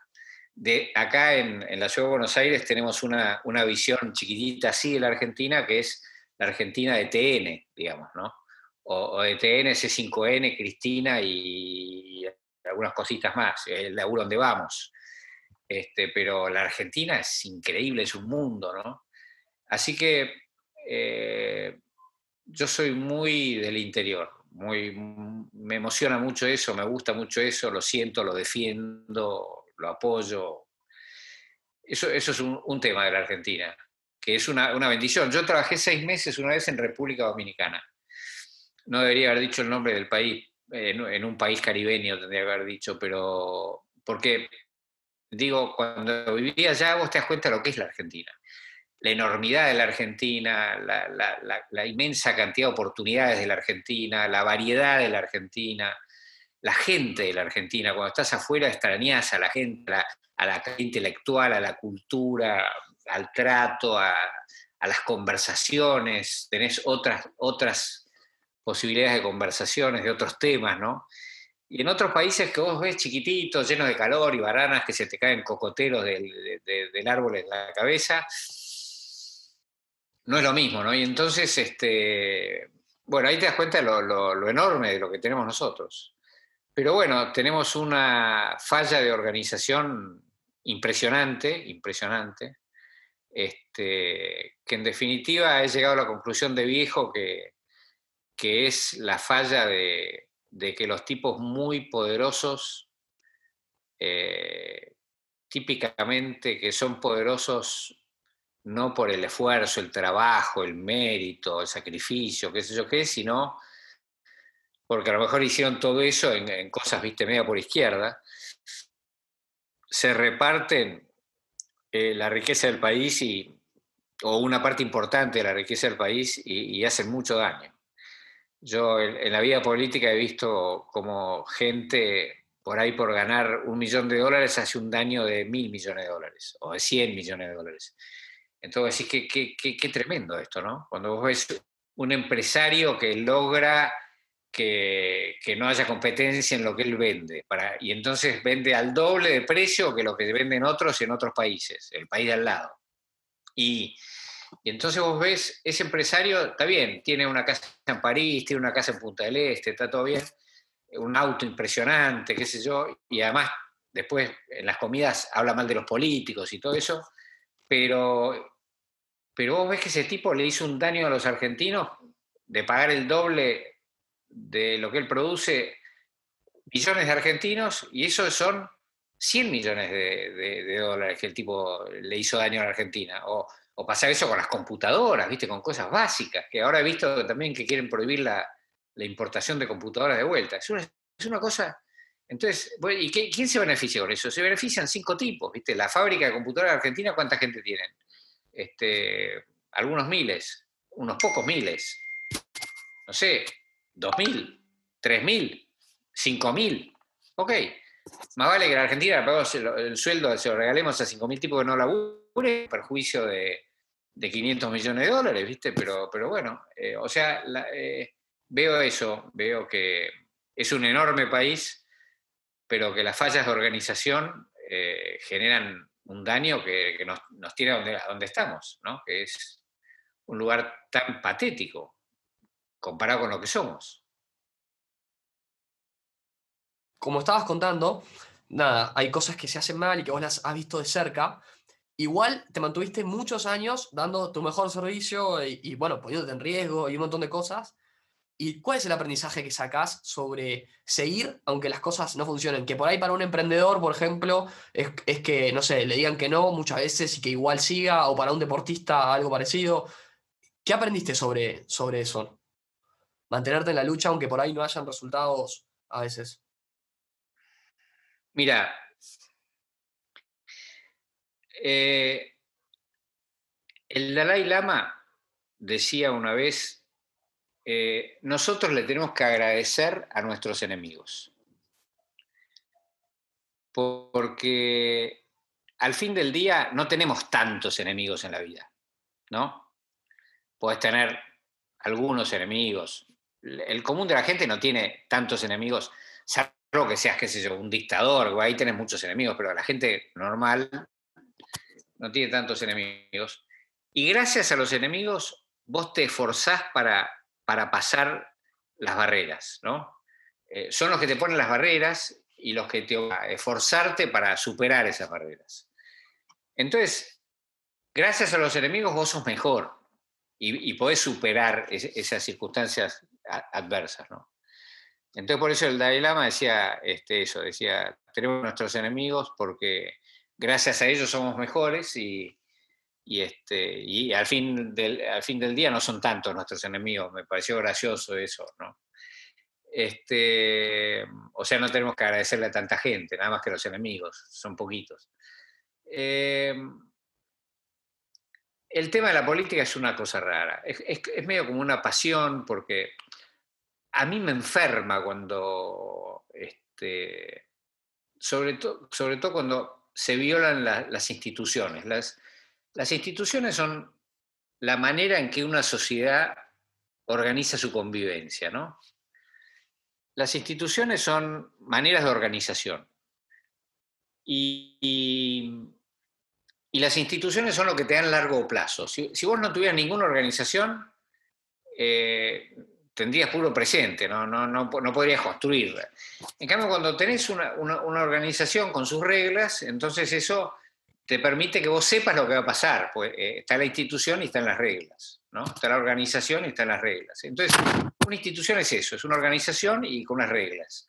De, 0.54 0.90
acá 0.94 1.34
en, 1.36 1.60
la 1.78 1.88
Ciudad 1.88 2.08
de 2.08 2.10
Buenos 2.10 2.36
Aires 2.36 2.64
tenemos 2.64 3.02
una, 3.02 3.40
una, 3.44 3.64
visión 3.64 4.12
chiquitita 4.12 4.70
así 4.70 4.94
de 4.94 5.00
la 5.00 5.08
Argentina, 5.08 5.64
que 5.64 5.78
es 5.78 6.02
la 6.38 6.46
Argentina 6.46 6.96
de 6.96 7.06
TN, 7.06 7.68
digamos, 7.74 8.08
¿no? 8.14 8.34
O, 8.84 9.22
de 9.22 9.36
TN, 9.36 9.70
C5N, 9.70 10.56
Cristina 10.56 11.20
y, 11.20 12.26
algunas 12.64 12.92
cositas 12.94 13.34
más, 13.36 13.66
el 13.66 13.94
laburo 13.94 14.22
donde 14.22 14.36
vamos. 14.36 14.92
Este, 15.68 16.08
pero 16.08 16.48
la 16.48 16.62
Argentina 16.62 17.20
es 17.20 17.44
increíble, 17.44 18.02
es 18.02 18.14
un 18.14 18.28
mundo, 18.28 18.72
¿no? 18.74 19.04
Así 19.68 19.96
que 19.96 20.34
eh, 20.86 21.78
yo 22.44 22.66
soy 22.66 22.92
muy 22.92 23.56
del 23.56 23.76
interior, 23.76 24.30
muy, 24.50 24.92
me 25.52 25.76
emociona 25.76 26.18
mucho 26.18 26.46
eso, 26.46 26.74
me 26.74 26.84
gusta 26.84 27.12
mucho 27.12 27.40
eso, 27.40 27.70
lo 27.70 27.80
siento, 27.80 28.24
lo 28.24 28.34
defiendo, 28.34 29.64
lo 29.76 29.88
apoyo. 29.88 30.66
Eso, 31.82 32.10
es 32.10 32.40
un, 32.40 32.80
tema 32.80 33.04
de 33.04 33.12
la 33.12 33.18
Argentina, 33.20 33.76
que 34.20 34.36
es 34.36 34.48
una, 34.48 34.72
bendición. 34.88 35.30
Yo 35.30 35.44
trabajé 35.44 35.76
seis 35.76 36.04
meses 36.04 36.38
una 36.38 36.54
vez 36.54 36.68
en 36.68 36.78
República 36.78 37.24
Dominicana. 37.24 37.82
No 38.86 39.00
debería 39.00 39.30
haber 39.30 39.42
dicho 39.42 39.62
el 39.62 39.70
nombre 39.70 39.94
del 39.94 40.08
país, 40.08 40.48
en, 40.70 41.24
un 41.24 41.36
país 41.36 41.60
caribeño 41.60 42.18
tendría 42.18 42.44
que 42.44 42.52
haber 42.52 42.66
dicho, 42.66 42.98
pero 42.98 43.86
porque, 44.04 44.48
digo, 45.30 45.74
cuando 45.76 46.34
vivía 46.34 46.70
allá 46.70 46.96
vos 46.96 47.10
te 47.10 47.18
das 47.18 47.26
cuenta 47.26 47.50
de 47.50 47.56
lo 47.56 47.62
que 47.62 47.70
es 47.70 47.78
la 47.78 47.84
Argentina 47.86 48.32
la 49.02 49.10
enormidad 49.10 49.66
de 49.66 49.74
la 49.74 49.84
Argentina, 49.84 50.78
la, 50.78 51.86
inmensa 51.86 52.36
cantidad 52.36 52.68
de 52.68 52.72
oportunidades 52.72 53.38
de 53.38 53.46
la 53.46 53.54
Argentina, 53.54 54.28
la 54.28 54.44
variedad 54.44 55.00
de 55.00 55.08
la 55.08 55.18
Argentina, 55.18 55.96
la 56.60 56.72
gente 56.72 57.24
de 57.24 57.34
la 57.34 57.42
Argentina. 57.42 57.94
Cuando 57.94 58.08
estás 58.08 58.32
afuera 58.32 58.68
extrañas 58.68 59.32
a 59.32 59.40
la 59.40 59.50
gente, 59.50 59.92
a 59.92 60.46
la, 60.46 60.62
intelectual, 60.78 61.52
a 61.52 61.60
la 61.60 61.74
cultura, 61.74 62.70
al 63.08 63.30
trato, 63.32 63.98
a, 63.98 64.14
las 64.80 65.00
conversaciones, 65.00 66.48
tenés 66.50 66.82
otras, 66.84 67.28
otras 67.36 68.06
posibilidades 68.64 69.14
de 69.14 69.22
conversaciones, 69.22 70.02
de 70.02 70.10
otros 70.10 70.38
temas, 70.38 70.78
¿no? 70.78 71.06
Y 71.68 71.80
en 71.80 71.88
otros 71.88 72.12
países 72.12 72.50
que 72.50 72.60
vos 72.60 72.80
ves 72.80 72.96
chiquititos, 72.96 73.68
llenos 73.68 73.88
de 73.88 73.96
calor 73.96 74.34
y 74.34 74.40
baranas 74.40 74.84
que 74.84 74.92
se 74.92 75.06
te 75.06 75.18
caen 75.18 75.42
cocoteros 75.42 76.04
del, 76.04 76.30
del 76.64 77.08
árbol 77.08 77.36
en 77.36 77.48
la 77.48 77.72
cabeza, 77.72 78.26
no 80.26 80.38
es 80.38 80.42
lo 80.42 80.52
mismo, 80.52 80.82
¿no? 80.82 80.94
Y 80.94 81.02
entonces, 81.02 81.56
este, 81.58 82.70
bueno, 83.04 83.28
ahí 83.28 83.38
te 83.38 83.46
das 83.46 83.54
cuenta 83.54 83.78
de 83.78 83.84
lo, 83.84 84.48
enorme 84.48 84.92
de 84.92 85.00
lo 85.00 85.10
que 85.10 85.18
tenemos 85.18 85.44
nosotros. 85.44 86.14
Pero 86.72 86.94
bueno, 86.94 87.32
tenemos 87.32 87.76
una 87.76 88.56
falla 88.58 89.00
de 89.00 89.12
organización 89.12 90.22
impresionante, 90.64 91.56
impresionante, 91.68 92.58
este, 93.30 94.58
que 94.64 94.74
en 94.74 94.84
definitiva 94.84 95.62
he 95.62 95.68
llegado 95.68 95.94
a 95.94 96.04
la 96.04 96.06
conclusión 96.06 96.54
de 96.54 96.64
viejo 96.64 97.12
que, 97.12 97.54
que 98.36 98.66
es 98.66 98.94
la 98.94 99.18
falla 99.18 99.66
de, 99.66 100.28
que 100.76 100.86
los 100.86 101.04
tipos 101.04 101.38
muy 101.38 101.90
poderosos, 101.90 102.90
eh, 103.98 104.94
típicamente 105.48 106.58
que 106.58 106.72
son 106.72 107.00
poderosos 107.00 108.01
no 108.64 108.94
por 108.94 109.10
el 109.10 109.24
esfuerzo, 109.24 109.80
el 109.80 109.90
trabajo, 109.90 110.62
el 110.62 110.74
mérito, 110.74 111.60
el 111.60 111.66
sacrificio, 111.66 112.52
qué 112.52 112.62
sé 112.62 112.74
yo 112.74 112.88
qué, 112.88 113.04
sino 113.04 113.58
porque 114.86 115.10
a 115.10 115.14
lo 115.14 115.20
mejor 115.20 115.42
hicieron 115.42 115.80
todo 115.80 116.02
eso 116.02 116.32
en, 116.32 116.68
cosas, 116.70 117.00
viste, 117.00 117.24
media 117.24 117.46
por 117.46 117.58
izquierda, 117.58 118.20
se 119.88 120.12
reparten 120.12 121.08
eh, 121.90 122.14
la 122.14 122.28
riqueza 122.28 122.66
del 122.66 122.78
país 122.78 123.24
o 124.22 124.38
una 124.38 124.62
parte 124.62 124.82
importante 124.82 125.38
de 125.38 125.44
la 125.44 125.54
riqueza 125.54 125.88
del 125.88 125.96
país 125.96 126.40
y, 126.44 126.84
hacen 126.84 127.10
mucho 127.10 127.36
daño. 127.36 127.74
Yo 128.60 129.00
en, 129.00 129.32
la 129.32 129.40
vida 129.40 129.62
política 129.62 130.12
he 130.12 130.16
visto 130.16 130.86
como 130.92 131.44
gente 131.44 132.44
por 132.62 132.78
ahí 132.78 132.92
por 132.92 133.12
ganar 133.12 133.62
un 133.64 133.78
millón 133.78 134.08
de 134.08 134.18
dólares 134.18 134.58
hace 134.58 134.78
un 134.78 134.90
daño 134.90 135.24
de 135.24 135.44
mil 135.46 135.70
millones 135.70 136.04
de 136.04 136.10
dólares 136.10 136.56
o 136.60 136.72
de 136.72 136.80
cien 136.80 137.14
millones 137.14 137.48
de 137.48 137.54
dólares. 137.54 137.96
Entonces, 138.62 139.06
qué, 139.08 139.26
qué, 139.26 139.56
qué, 139.56 139.88
tremendo 139.88 140.38
esto, 140.38 140.62
¿no? 140.62 140.86
Cuando 140.88 141.16
vos 141.16 141.24
ves 141.24 141.64
un 141.96 142.12
empresario 142.12 142.96
que 142.96 143.16
logra 143.16 143.92
que, 144.52 145.36
no 145.58 145.66
haya 145.66 145.86
competencia 145.86 146.56
en 146.56 146.62
lo 146.62 146.76
que 146.76 146.82
él 146.82 146.96
vende, 146.96 147.44
y 147.80 147.90
entonces 147.90 148.42
vende 148.42 148.74
al 148.74 148.94
doble 148.94 149.30
de 149.30 149.40
precio 149.42 149.94
que 149.94 150.04
lo 150.04 150.16
que 150.16 150.32
venden 150.32 150.62
otros 150.62 151.00
en 151.00 151.10
otros 151.10 151.32
países, 151.34 151.88
el 151.92 152.06
país 152.06 152.26
de 152.26 152.32
al 152.34 152.44
lado. 152.44 152.70
Y, 153.56 153.96
entonces 154.64 155.02
vos 155.02 155.18
ves, 155.18 155.60
ese 155.64 155.82
empresario, 155.82 156.50
está 156.50 156.64
bien, 156.64 157.02
tiene 157.02 157.26
una 157.26 157.44
casa 157.44 157.66
en 157.86 158.00
París, 158.00 158.44
tiene 158.44 158.60
una 158.60 158.72
casa 158.72 158.92
en 158.92 158.98
Punta 158.98 159.24
del 159.24 159.36
Este, 159.36 159.70
está 159.70 159.90
todo 159.90 160.04
bien, 160.04 160.22
un 160.92 161.16
auto 161.16 161.46
impresionante, 161.46 162.34
qué 162.34 162.44
sé 162.44 162.62
yo, 162.62 163.00
y 163.08 163.22
además 163.22 163.50
después 163.90 164.30
en 164.48 164.66
las 164.66 164.76
comidas 164.76 165.28
habla 165.32 165.54
mal 165.54 165.66
de 165.66 165.74
los 165.74 165.84
políticos 165.84 166.52
y 166.52 166.60
todo 166.60 166.74
eso, 166.74 167.02
pero 167.66 168.51
pero 169.34 169.56
vos 169.56 169.68
ves 169.68 169.80
que 169.80 169.88
ese 169.88 170.04
tipo 170.04 170.34
le 170.34 170.46
hizo 170.46 170.64
un 170.64 170.78
daño 170.78 171.06
a 171.06 171.10
los 171.10 171.26
argentinos 171.26 171.88
de 172.46 172.64
pagar 172.64 172.90
el 172.90 173.08
doble 173.08 173.80
de 174.28 174.78
lo 174.78 174.90
que 174.90 174.98
él 174.98 175.08
produce, 175.08 175.76
millones 176.66 177.06
de 177.06 177.12
argentinos, 177.12 177.88
y 177.92 178.04
eso 178.04 178.30
son 178.30 178.68
100 179.18 179.50
millones 179.50 179.90
de, 179.90 180.76
dólares 180.78 181.18
que 181.18 181.26
el 181.26 181.34
tipo 181.34 181.84
le 181.88 182.16
hizo 182.16 182.38
daño 182.38 182.60
a 182.60 182.64
la 182.64 182.70
Argentina. 182.70 183.22
O, 183.26 183.46
o, 183.74 183.86
pasar 183.86 184.10
eso 184.10 184.28
con 184.28 184.36
las 184.36 184.48
computadoras, 184.48 185.28
¿viste? 185.28 185.48
Con 185.48 185.60
cosas 185.60 185.90
básicas, 185.90 186.46
que 186.50 186.60
ahora 186.60 186.80
he 186.80 186.82
visto 186.82 187.26
también 187.26 187.54
que 187.54 187.66
quieren 187.66 187.88
prohibir 187.88 188.20
la, 188.20 188.46
importación 188.96 189.58
de 189.58 189.68
computadoras 189.68 190.18
de 190.18 190.24
vuelta. 190.24 190.56
Es 190.56 190.68
una, 190.70 190.82
es 190.82 191.26
una 191.26 191.40
cosa... 191.40 191.78
Entonces, 192.28 192.76
¿y 192.98 193.10
quién 193.10 193.48
se 193.48 193.58
beneficia 193.58 194.00
con 194.00 194.10
eso? 194.10 194.30
Se 194.30 194.40
benefician 194.40 194.88
cinco 194.88 195.16
tipos, 195.16 195.52
¿viste? 195.52 195.74
La 195.74 195.88
fábrica 195.88 196.26
de 196.26 196.32
computadoras 196.32 196.72
de 196.72 196.76
Argentina, 196.76 197.14
¿cuánta 197.14 197.36
gente 197.36 197.60
tienen? 197.60 197.90
Este, 198.52 199.46
algunos 199.72 200.08
miles, 200.08 200.66
unos 200.90 201.16
pocos 201.16 201.44
miles, 201.46 202.00
no 203.06 203.12
sé, 203.12 203.44
dos 203.94 204.16
mil, 204.18 204.60
tres 205.00 205.22
mil, 205.22 205.68
cinco 206.12 206.52
mil, 206.52 206.92
ok, 207.36 207.52
más 208.36 208.48
vale 208.48 208.68
que 208.68 208.74
la 208.74 208.82
Argentina 208.82 209.24
le 209.24 209.86
el, 209.86 209.96
sueldo, 209.96 210.36
se 210.36 210.48
lo 210.48 210.56
regalemos 210.56 211.00
a 211.00 211.04
5.000 211.04 211.40
tipos 211.40 211.60
que 211.60 211.66
no 211.66 211.76
laburen, 211.76 212.68
perjuicio 212.68 213.26
de, 213.26 213.66
de 214.14 214.30
500 214.30 214.72
millones 214.72 215.06
de 215.06 215.12
dólares, 215.12 215.46
¿viste? 215.46 215.72
Pero, 215.72 216.08
pero 216.10 216.28
bueno, 216.28 216.64
eh, 216.76 216.96
o 216.96 217.08
sea, 217.08 217.44
eh, 217.72 218.14
veo 218.48 218.80
eso, 218.80 219.30
veo 219.34 219.66
que 219.68 220.08
es 220.54 220.72
un 220.72 220.84
enorme 220.84 221.26
país, 221.28 221.86
pero 222.66 222.94
que 222.94 223.04
las 223.04 223.16
fallas 223.16 223.46
de 223.46 223.52
organización 223.52 224.50
eh, 224.68 225.18
generan 225.22 225.88
un 226.12 226.22
daño 226.22 226.62
que, 226.62 227.04
nos, 227.06 227.54
tiene 227.54 227.72
a 227.72 228.06
donde, 228.08 228.26
estamos, 228.26 228.78
¿no? 228.84 229.02
Que 229.04 229.22
es 229.22 229.62
un 230.26 230.38
lugar 230.38 230.72
tan 230.90 231.20
patético 231.20 231.96
comparado 232.78 233.20
con 233.20 233.30
lo 233.30 233.40
que 233.40 233.46
somos. 233.46 234.04
Como 236.98 237.20
estabas 237.20 237.44
contando, 237.44 238.04
nada, 238.50 238.92
hay 238.94 239.10
cosas 239.10 239.36
que 239.36 239.48
se 239.48 239.58
hacen 239.58 239.78
mal 239.78 239.98
y 239.98 240.04
que 240.04 240.10
vos 240.10 240.20
las 240.20 240.44
has 240.44 240.54
visto 240.54 240.78
de 240.78 240.84
cerca, 240.84 241.40
igual 241.96 242.46
te 242.52 242.60
mantuviste 242.60 243.04
muchos 243.04 243.46
años 243.46 243.88
dando 243.92 244.30
tu 244.32 244.42
mejor 244.42 244.70
servicio 244.70 245.42
y, 245.42 245.74
bueno, 245.74 246.00
poniéndote 246.00 246.32
en 246.32 246.40
riesgo 246.40 246.88
y 246.88 246.96
un 246.96 247.00
montón 247.00 247.22
de 247.22 247.30
cosas. 247.30 247.74
¿Y 248.44 248.60
cuál 248.60 248.78
es 248.78 248.86
el 248.86 248.90
aprendizaje 248.90 249.44
que 249.44 249.52
sacás 249.52 250.00
sobre 250.02 250.68
seguir 250.84 251.40
aunque 251.44 251.68
las 251.68 251.78
cosas 251.78 252.16
no 252.16 252.26
funcionen? 252.26 252.66
Que 252.66 252.74
por 252.74 252.88
ahí 252.88 252.98
para 252.98 253.12
un 253.12 253.22
emprendedor, 253.22 253.80
por 253.80 253.94
ejemplo, 253.94 254.48
es, 254.72 255.20
que, 255.20 255.52
no 255.52 255.62
sé, 255.62 255.86
le 255.86 255.94
digan 255.94 256.16
que 256.16 256.28
no 256.28 256.50
muchas 256.50 256.78
veces 256.78 257.16
y 257.16 257.20
que 257.20 257.28
igual 257.28 257.60
siga, 257.60 258.08
o 258.08 258.16
para 258.16 258.32
un 258.32 258.40
deportista 258.40 259.14
algo 259.14 259.30
parecido. 259.30 259.88
¿Qué 260.64 260.74
aprendiste 260.74 261.14
sobre, 261.14 261.62
sobre 261.68 262.00
eso? 262.00 262.40
Mantenerte 263.28 263.70
en 263.70 263.76
la 263.76 263.84
lucha 263.84 264.08
aunque 264.08 264.26
por 264.26 264.40
ahí 264.40 264.52
no 264.52 264.64
hayan 264.64 264.86
resultados 264.86 265.64
a 265.90 266.00
veces. 266.00 266.42
Mira, 268.32 268.74
eh, 271.62 272.32
el 273.88 274.16
Dalai 274.16 274.42
Lama 274.42 275.00
decía 275.60 276.10
una 276.10 276.32
vez, 276.34 276.81
eh, 277.64 278.18
nosotros 278.22 278.72
le 278.72 278.82
tenemos 278.82 279.12
que 279.12 279.24
agradecer 279.24 280.08
a 280.10 280.22
nuestros 280.22 280.62
enemigos, 280.62 281.32
porque 283.72 285.24
al 285.78 285.94
fin 285.94 286.14
del 286.14 286.32
día 286.32 286.70
no 286.72 286.88
tenemos 286.88 287.30
tantos 287.30 287.78
enemigos 287.80 288.24
en 288.24 288.32
la 288.32 288.40
vida, 288.40 288.70
¿no? 289.30 289.72
Puedes 290.58 290.80
tener 290.80 291.18
algunos 291.80 292.32
enemigos. 292.32 293.06
El 293.42 293.82
común 293.82 294.06
de 294.06 294.14
la 294.14 294.22
gente 294.22 294.46
no 294.46 294.58
tiene 294.58 295.06
tantos 295.08 295.42
enemigos, 295.44 295.90
salvo 296.24 296.88
que 296.88 296.96
seas, 296.96 297.16
qué 297.16 297.28
sé 297.28 297.48
un 297.50 297.70
dictador, 297.70 298.40
ahí 298.40 298.54
tenés 298.56 298.74
muchos 298.74 299.02
enemigos, 299.04 299.36
pero 299.36 299.54
la 299.54 299.62
gente 299.62 300.10
normal 300.14 300.70
no 301.98 302.10
tiene 302.10 302.30
tantos 302.30 302.62
enemigos. 302.62 303.46
Y 303.92 304.08
gracias 304.08 304.50
a 304.52 304.56
los 304.56 304.72
enemigos, 304.72 305.44
vos 305.66 305.92
te 305.92 306.04
esforzás 306.04 306.64
para, 306.72 307.10
para 307.52 307.70
pasar 307.70 308.34
las 308.78 308.96
barreras, 308.96 309.60
¿no? 309.62 309.94
Eh, 310.48 310.72
son 310.72 310.88
los 310.88 310.98
que 310.98 311.06
te 311.06 311.16
ponen 311.16 311.36
las 311.36 311.50
barreras 311.50 312.18
y 312.38 312.54
los 312.54 312.66
que 312.66 312.80
te 312.80 312.96
a 312.96 313.28
esforzarte 313.28 314.08
para 314.08 314.38
superar 314.38 314.86
esas 314.86 315.10
barreras. 315.10 315.70
Entonces, 316.56 317.20
gracias 317.94 318.32
a 318.32 318.38
los 318.38 318.56
enemigos 318.56 318.94
vos 318.94 319.10
sos 319.10 319.26
mejor 319.26 319.70
y, 320.38 320.72
podés 320.72 320.98
superar 320.98 321.66
esas 321.68 322.24
circunstancias 322.24 323.06
adversas, 323.52 324.10
¿no? 324.10 324.30
Entonces 325.12 325.38
por 325.38 325.50
eso 325.50 325.66
el 325.66 325.78
Dalai 325.78 326.00
Lama 326.00 326.24
decía 326.24 326.80
este, 326.82 327.20
eso, 327.20 327.42
decía, 327.42 327.94
tenemos 328.14 328.42
nuestros 328.42 328.74
enemigos 328.76 329.30
porque 329.36 329.98
gracias 330.38 330.80
a 330.80 330.86
ellos 330.86 331.10
somos 331.10 331.36
mejores 331.36 331.94
y, 331.96 332.34
este, 333.04 333.80
y 333.80 334.12
al, 334.12 334.26
fin 334.26 334.74
del, 334.74 335.00
al 335.06 335.22
fin 335.22 335.38
del 335.38 335.54
día 335.54 335.70
no 335.70 335.80
son 335.80 336.00
tantos 336.00 336.34
nuestros 336.34 336.62
enemigos. 336.64 337.12
Me 337.12 337.24
pareció 337.24 337.56
gracioso 337.58 338.16
eso, 338.16 338.46
¿no? 338.58 338.78
Este, 339.72 341.04
o 341.32 341.44
sea, 341.44 341.58
no 341.58 341.68
tenemos 341.68 341.96
que 341.96 342.04
agradecerle 342.04 342.46
a 342.46 342.50
tanta 342.50 342.76
gente, 342.76 343.16
nada 343.16 343.30
más 343.30 343.42
que 343.42 343.50
los 343.50 343.64
enemigos, 343.66 344.24
son 344.28 344.54
poquitos. 344.54 345.10
Eh, 345.90 346.54
el 348.68 348.90
tema 348.90 349.08
de 349.08 349.14
la 349.14 349.26
política 349.26 349.62
es 349.62 349.76
una 349.76 349.96
cosa 349.96 350.20
rara, 350.20 350.62
es, 350.64 350.82
es, 350.86 351.26
medio 351.26 351.46
como 351.46 351.60
una 351.60 351.80
pasión 351.80 352.44
porque 352.44 352.92
a 353.92 354.06
mí 354.06 354.20
me 354.20 354.32
enferma 354.32 355.02
cuando, 355.02 356.24
este, 356.32 357.48
sobre, 358.18 358.58
sobre 358.90 359.16
todo 359.16 359.32
cuando 359.32 359.88
se 359.94 360.16
violan 360.16 360.64
las 360.64 361.10
instituciones. 361.10 361.84
Las, 361.84 362.18
las 362.74 362.92
instituciones 362.92 363.54
son 363.54 363.92
la 364.60 364.76
manera 364.76 365.18
en 365.18 365.30
que 365.30 365.44
una 365.44 365.62
sociedad 365.62 366.36
organiza 367.06 367.58
su 367.58 367.72
convivencia, 367.72 368.50
¿no? 368.50 368.78
Las 370.14 370.34
instituciones 370.34 371.00
son 371.00 371.52
maneras 371.60 372.04
de 372.04 372.10
organización. 372.10 372.86
Y, 374.24 375.68
las 376.72 376.96
instituciones 376.96 377.54
son 377.54 377.66
lo 377.66 377.76
que 377.76 377.84
te 377.84 377.94
dan 377.94 378.10
largo 378.10 378.46
plazo. 378.48 378.88
Si, 378.88 379.10
si 379.14 379.26
vos 379.26 379.38
no 379.38 379.52
tuvieras 379.52 379.74
ninguna 379.74 380.04
organización, 380.04 380.90
eh, 381.76 382.54
tendrías 382.94 383.30
puro 383.30 383.52
presente, 383.52 384.08
no, 384.08 384.26
no, 384.26 384.46
no, 384.46 384.70
no 384.70 384.92
podrías 384.92 385.20
construirla. 385.20 385.88
En 386.38 386.48
cambio, 386.48 386.68
cuando 386.68 386.96
tenés 386.96 387.28
una, 387.30 387.54
organización 387.54 388.72
con 388.72 388.86
sus 388.86 389.02
reglas, 389.02 389.62
entonces 389.62 390.12
eso 390.12 390.54
te 391.04 391.18
permite 391.18 391.60
que 391.60 391.68
vos 391.68 391.84
sepas 391.84 392.14
lo 392.14 392.26
que 392.26 392.34
va 392.34 392.40
a 392.40 392.46
pasar, 392.46 392.90
pues 392.92 393.12
está 393.16 393.58
la 393.58 393.64
institución 393.64 394.22
y 394.22 394.26
están 394.26 394.44
las 394.44 394.58
reglas, 394.58 395.20
¿no? 395.32 395.44
Está 395.44 395.68
la 395.68 395.76
organización 395.76 396.44
y 396.44 396.48
están 396.48 396.68
las 396.68 396.80
reglas. 396.80 397.22
Entonces, 397.24 397.56
una 398.06 398.14
institución 398.14 398.58
es 398.58 398.72
eso, 398.72 398.96
es 398.96 399.04
una 399.04 399.16
organización 399.16 399.84
y 399.84 400.04
con 400.04 400.16
unas 400.16 400.30
reglas. 400.30 400.88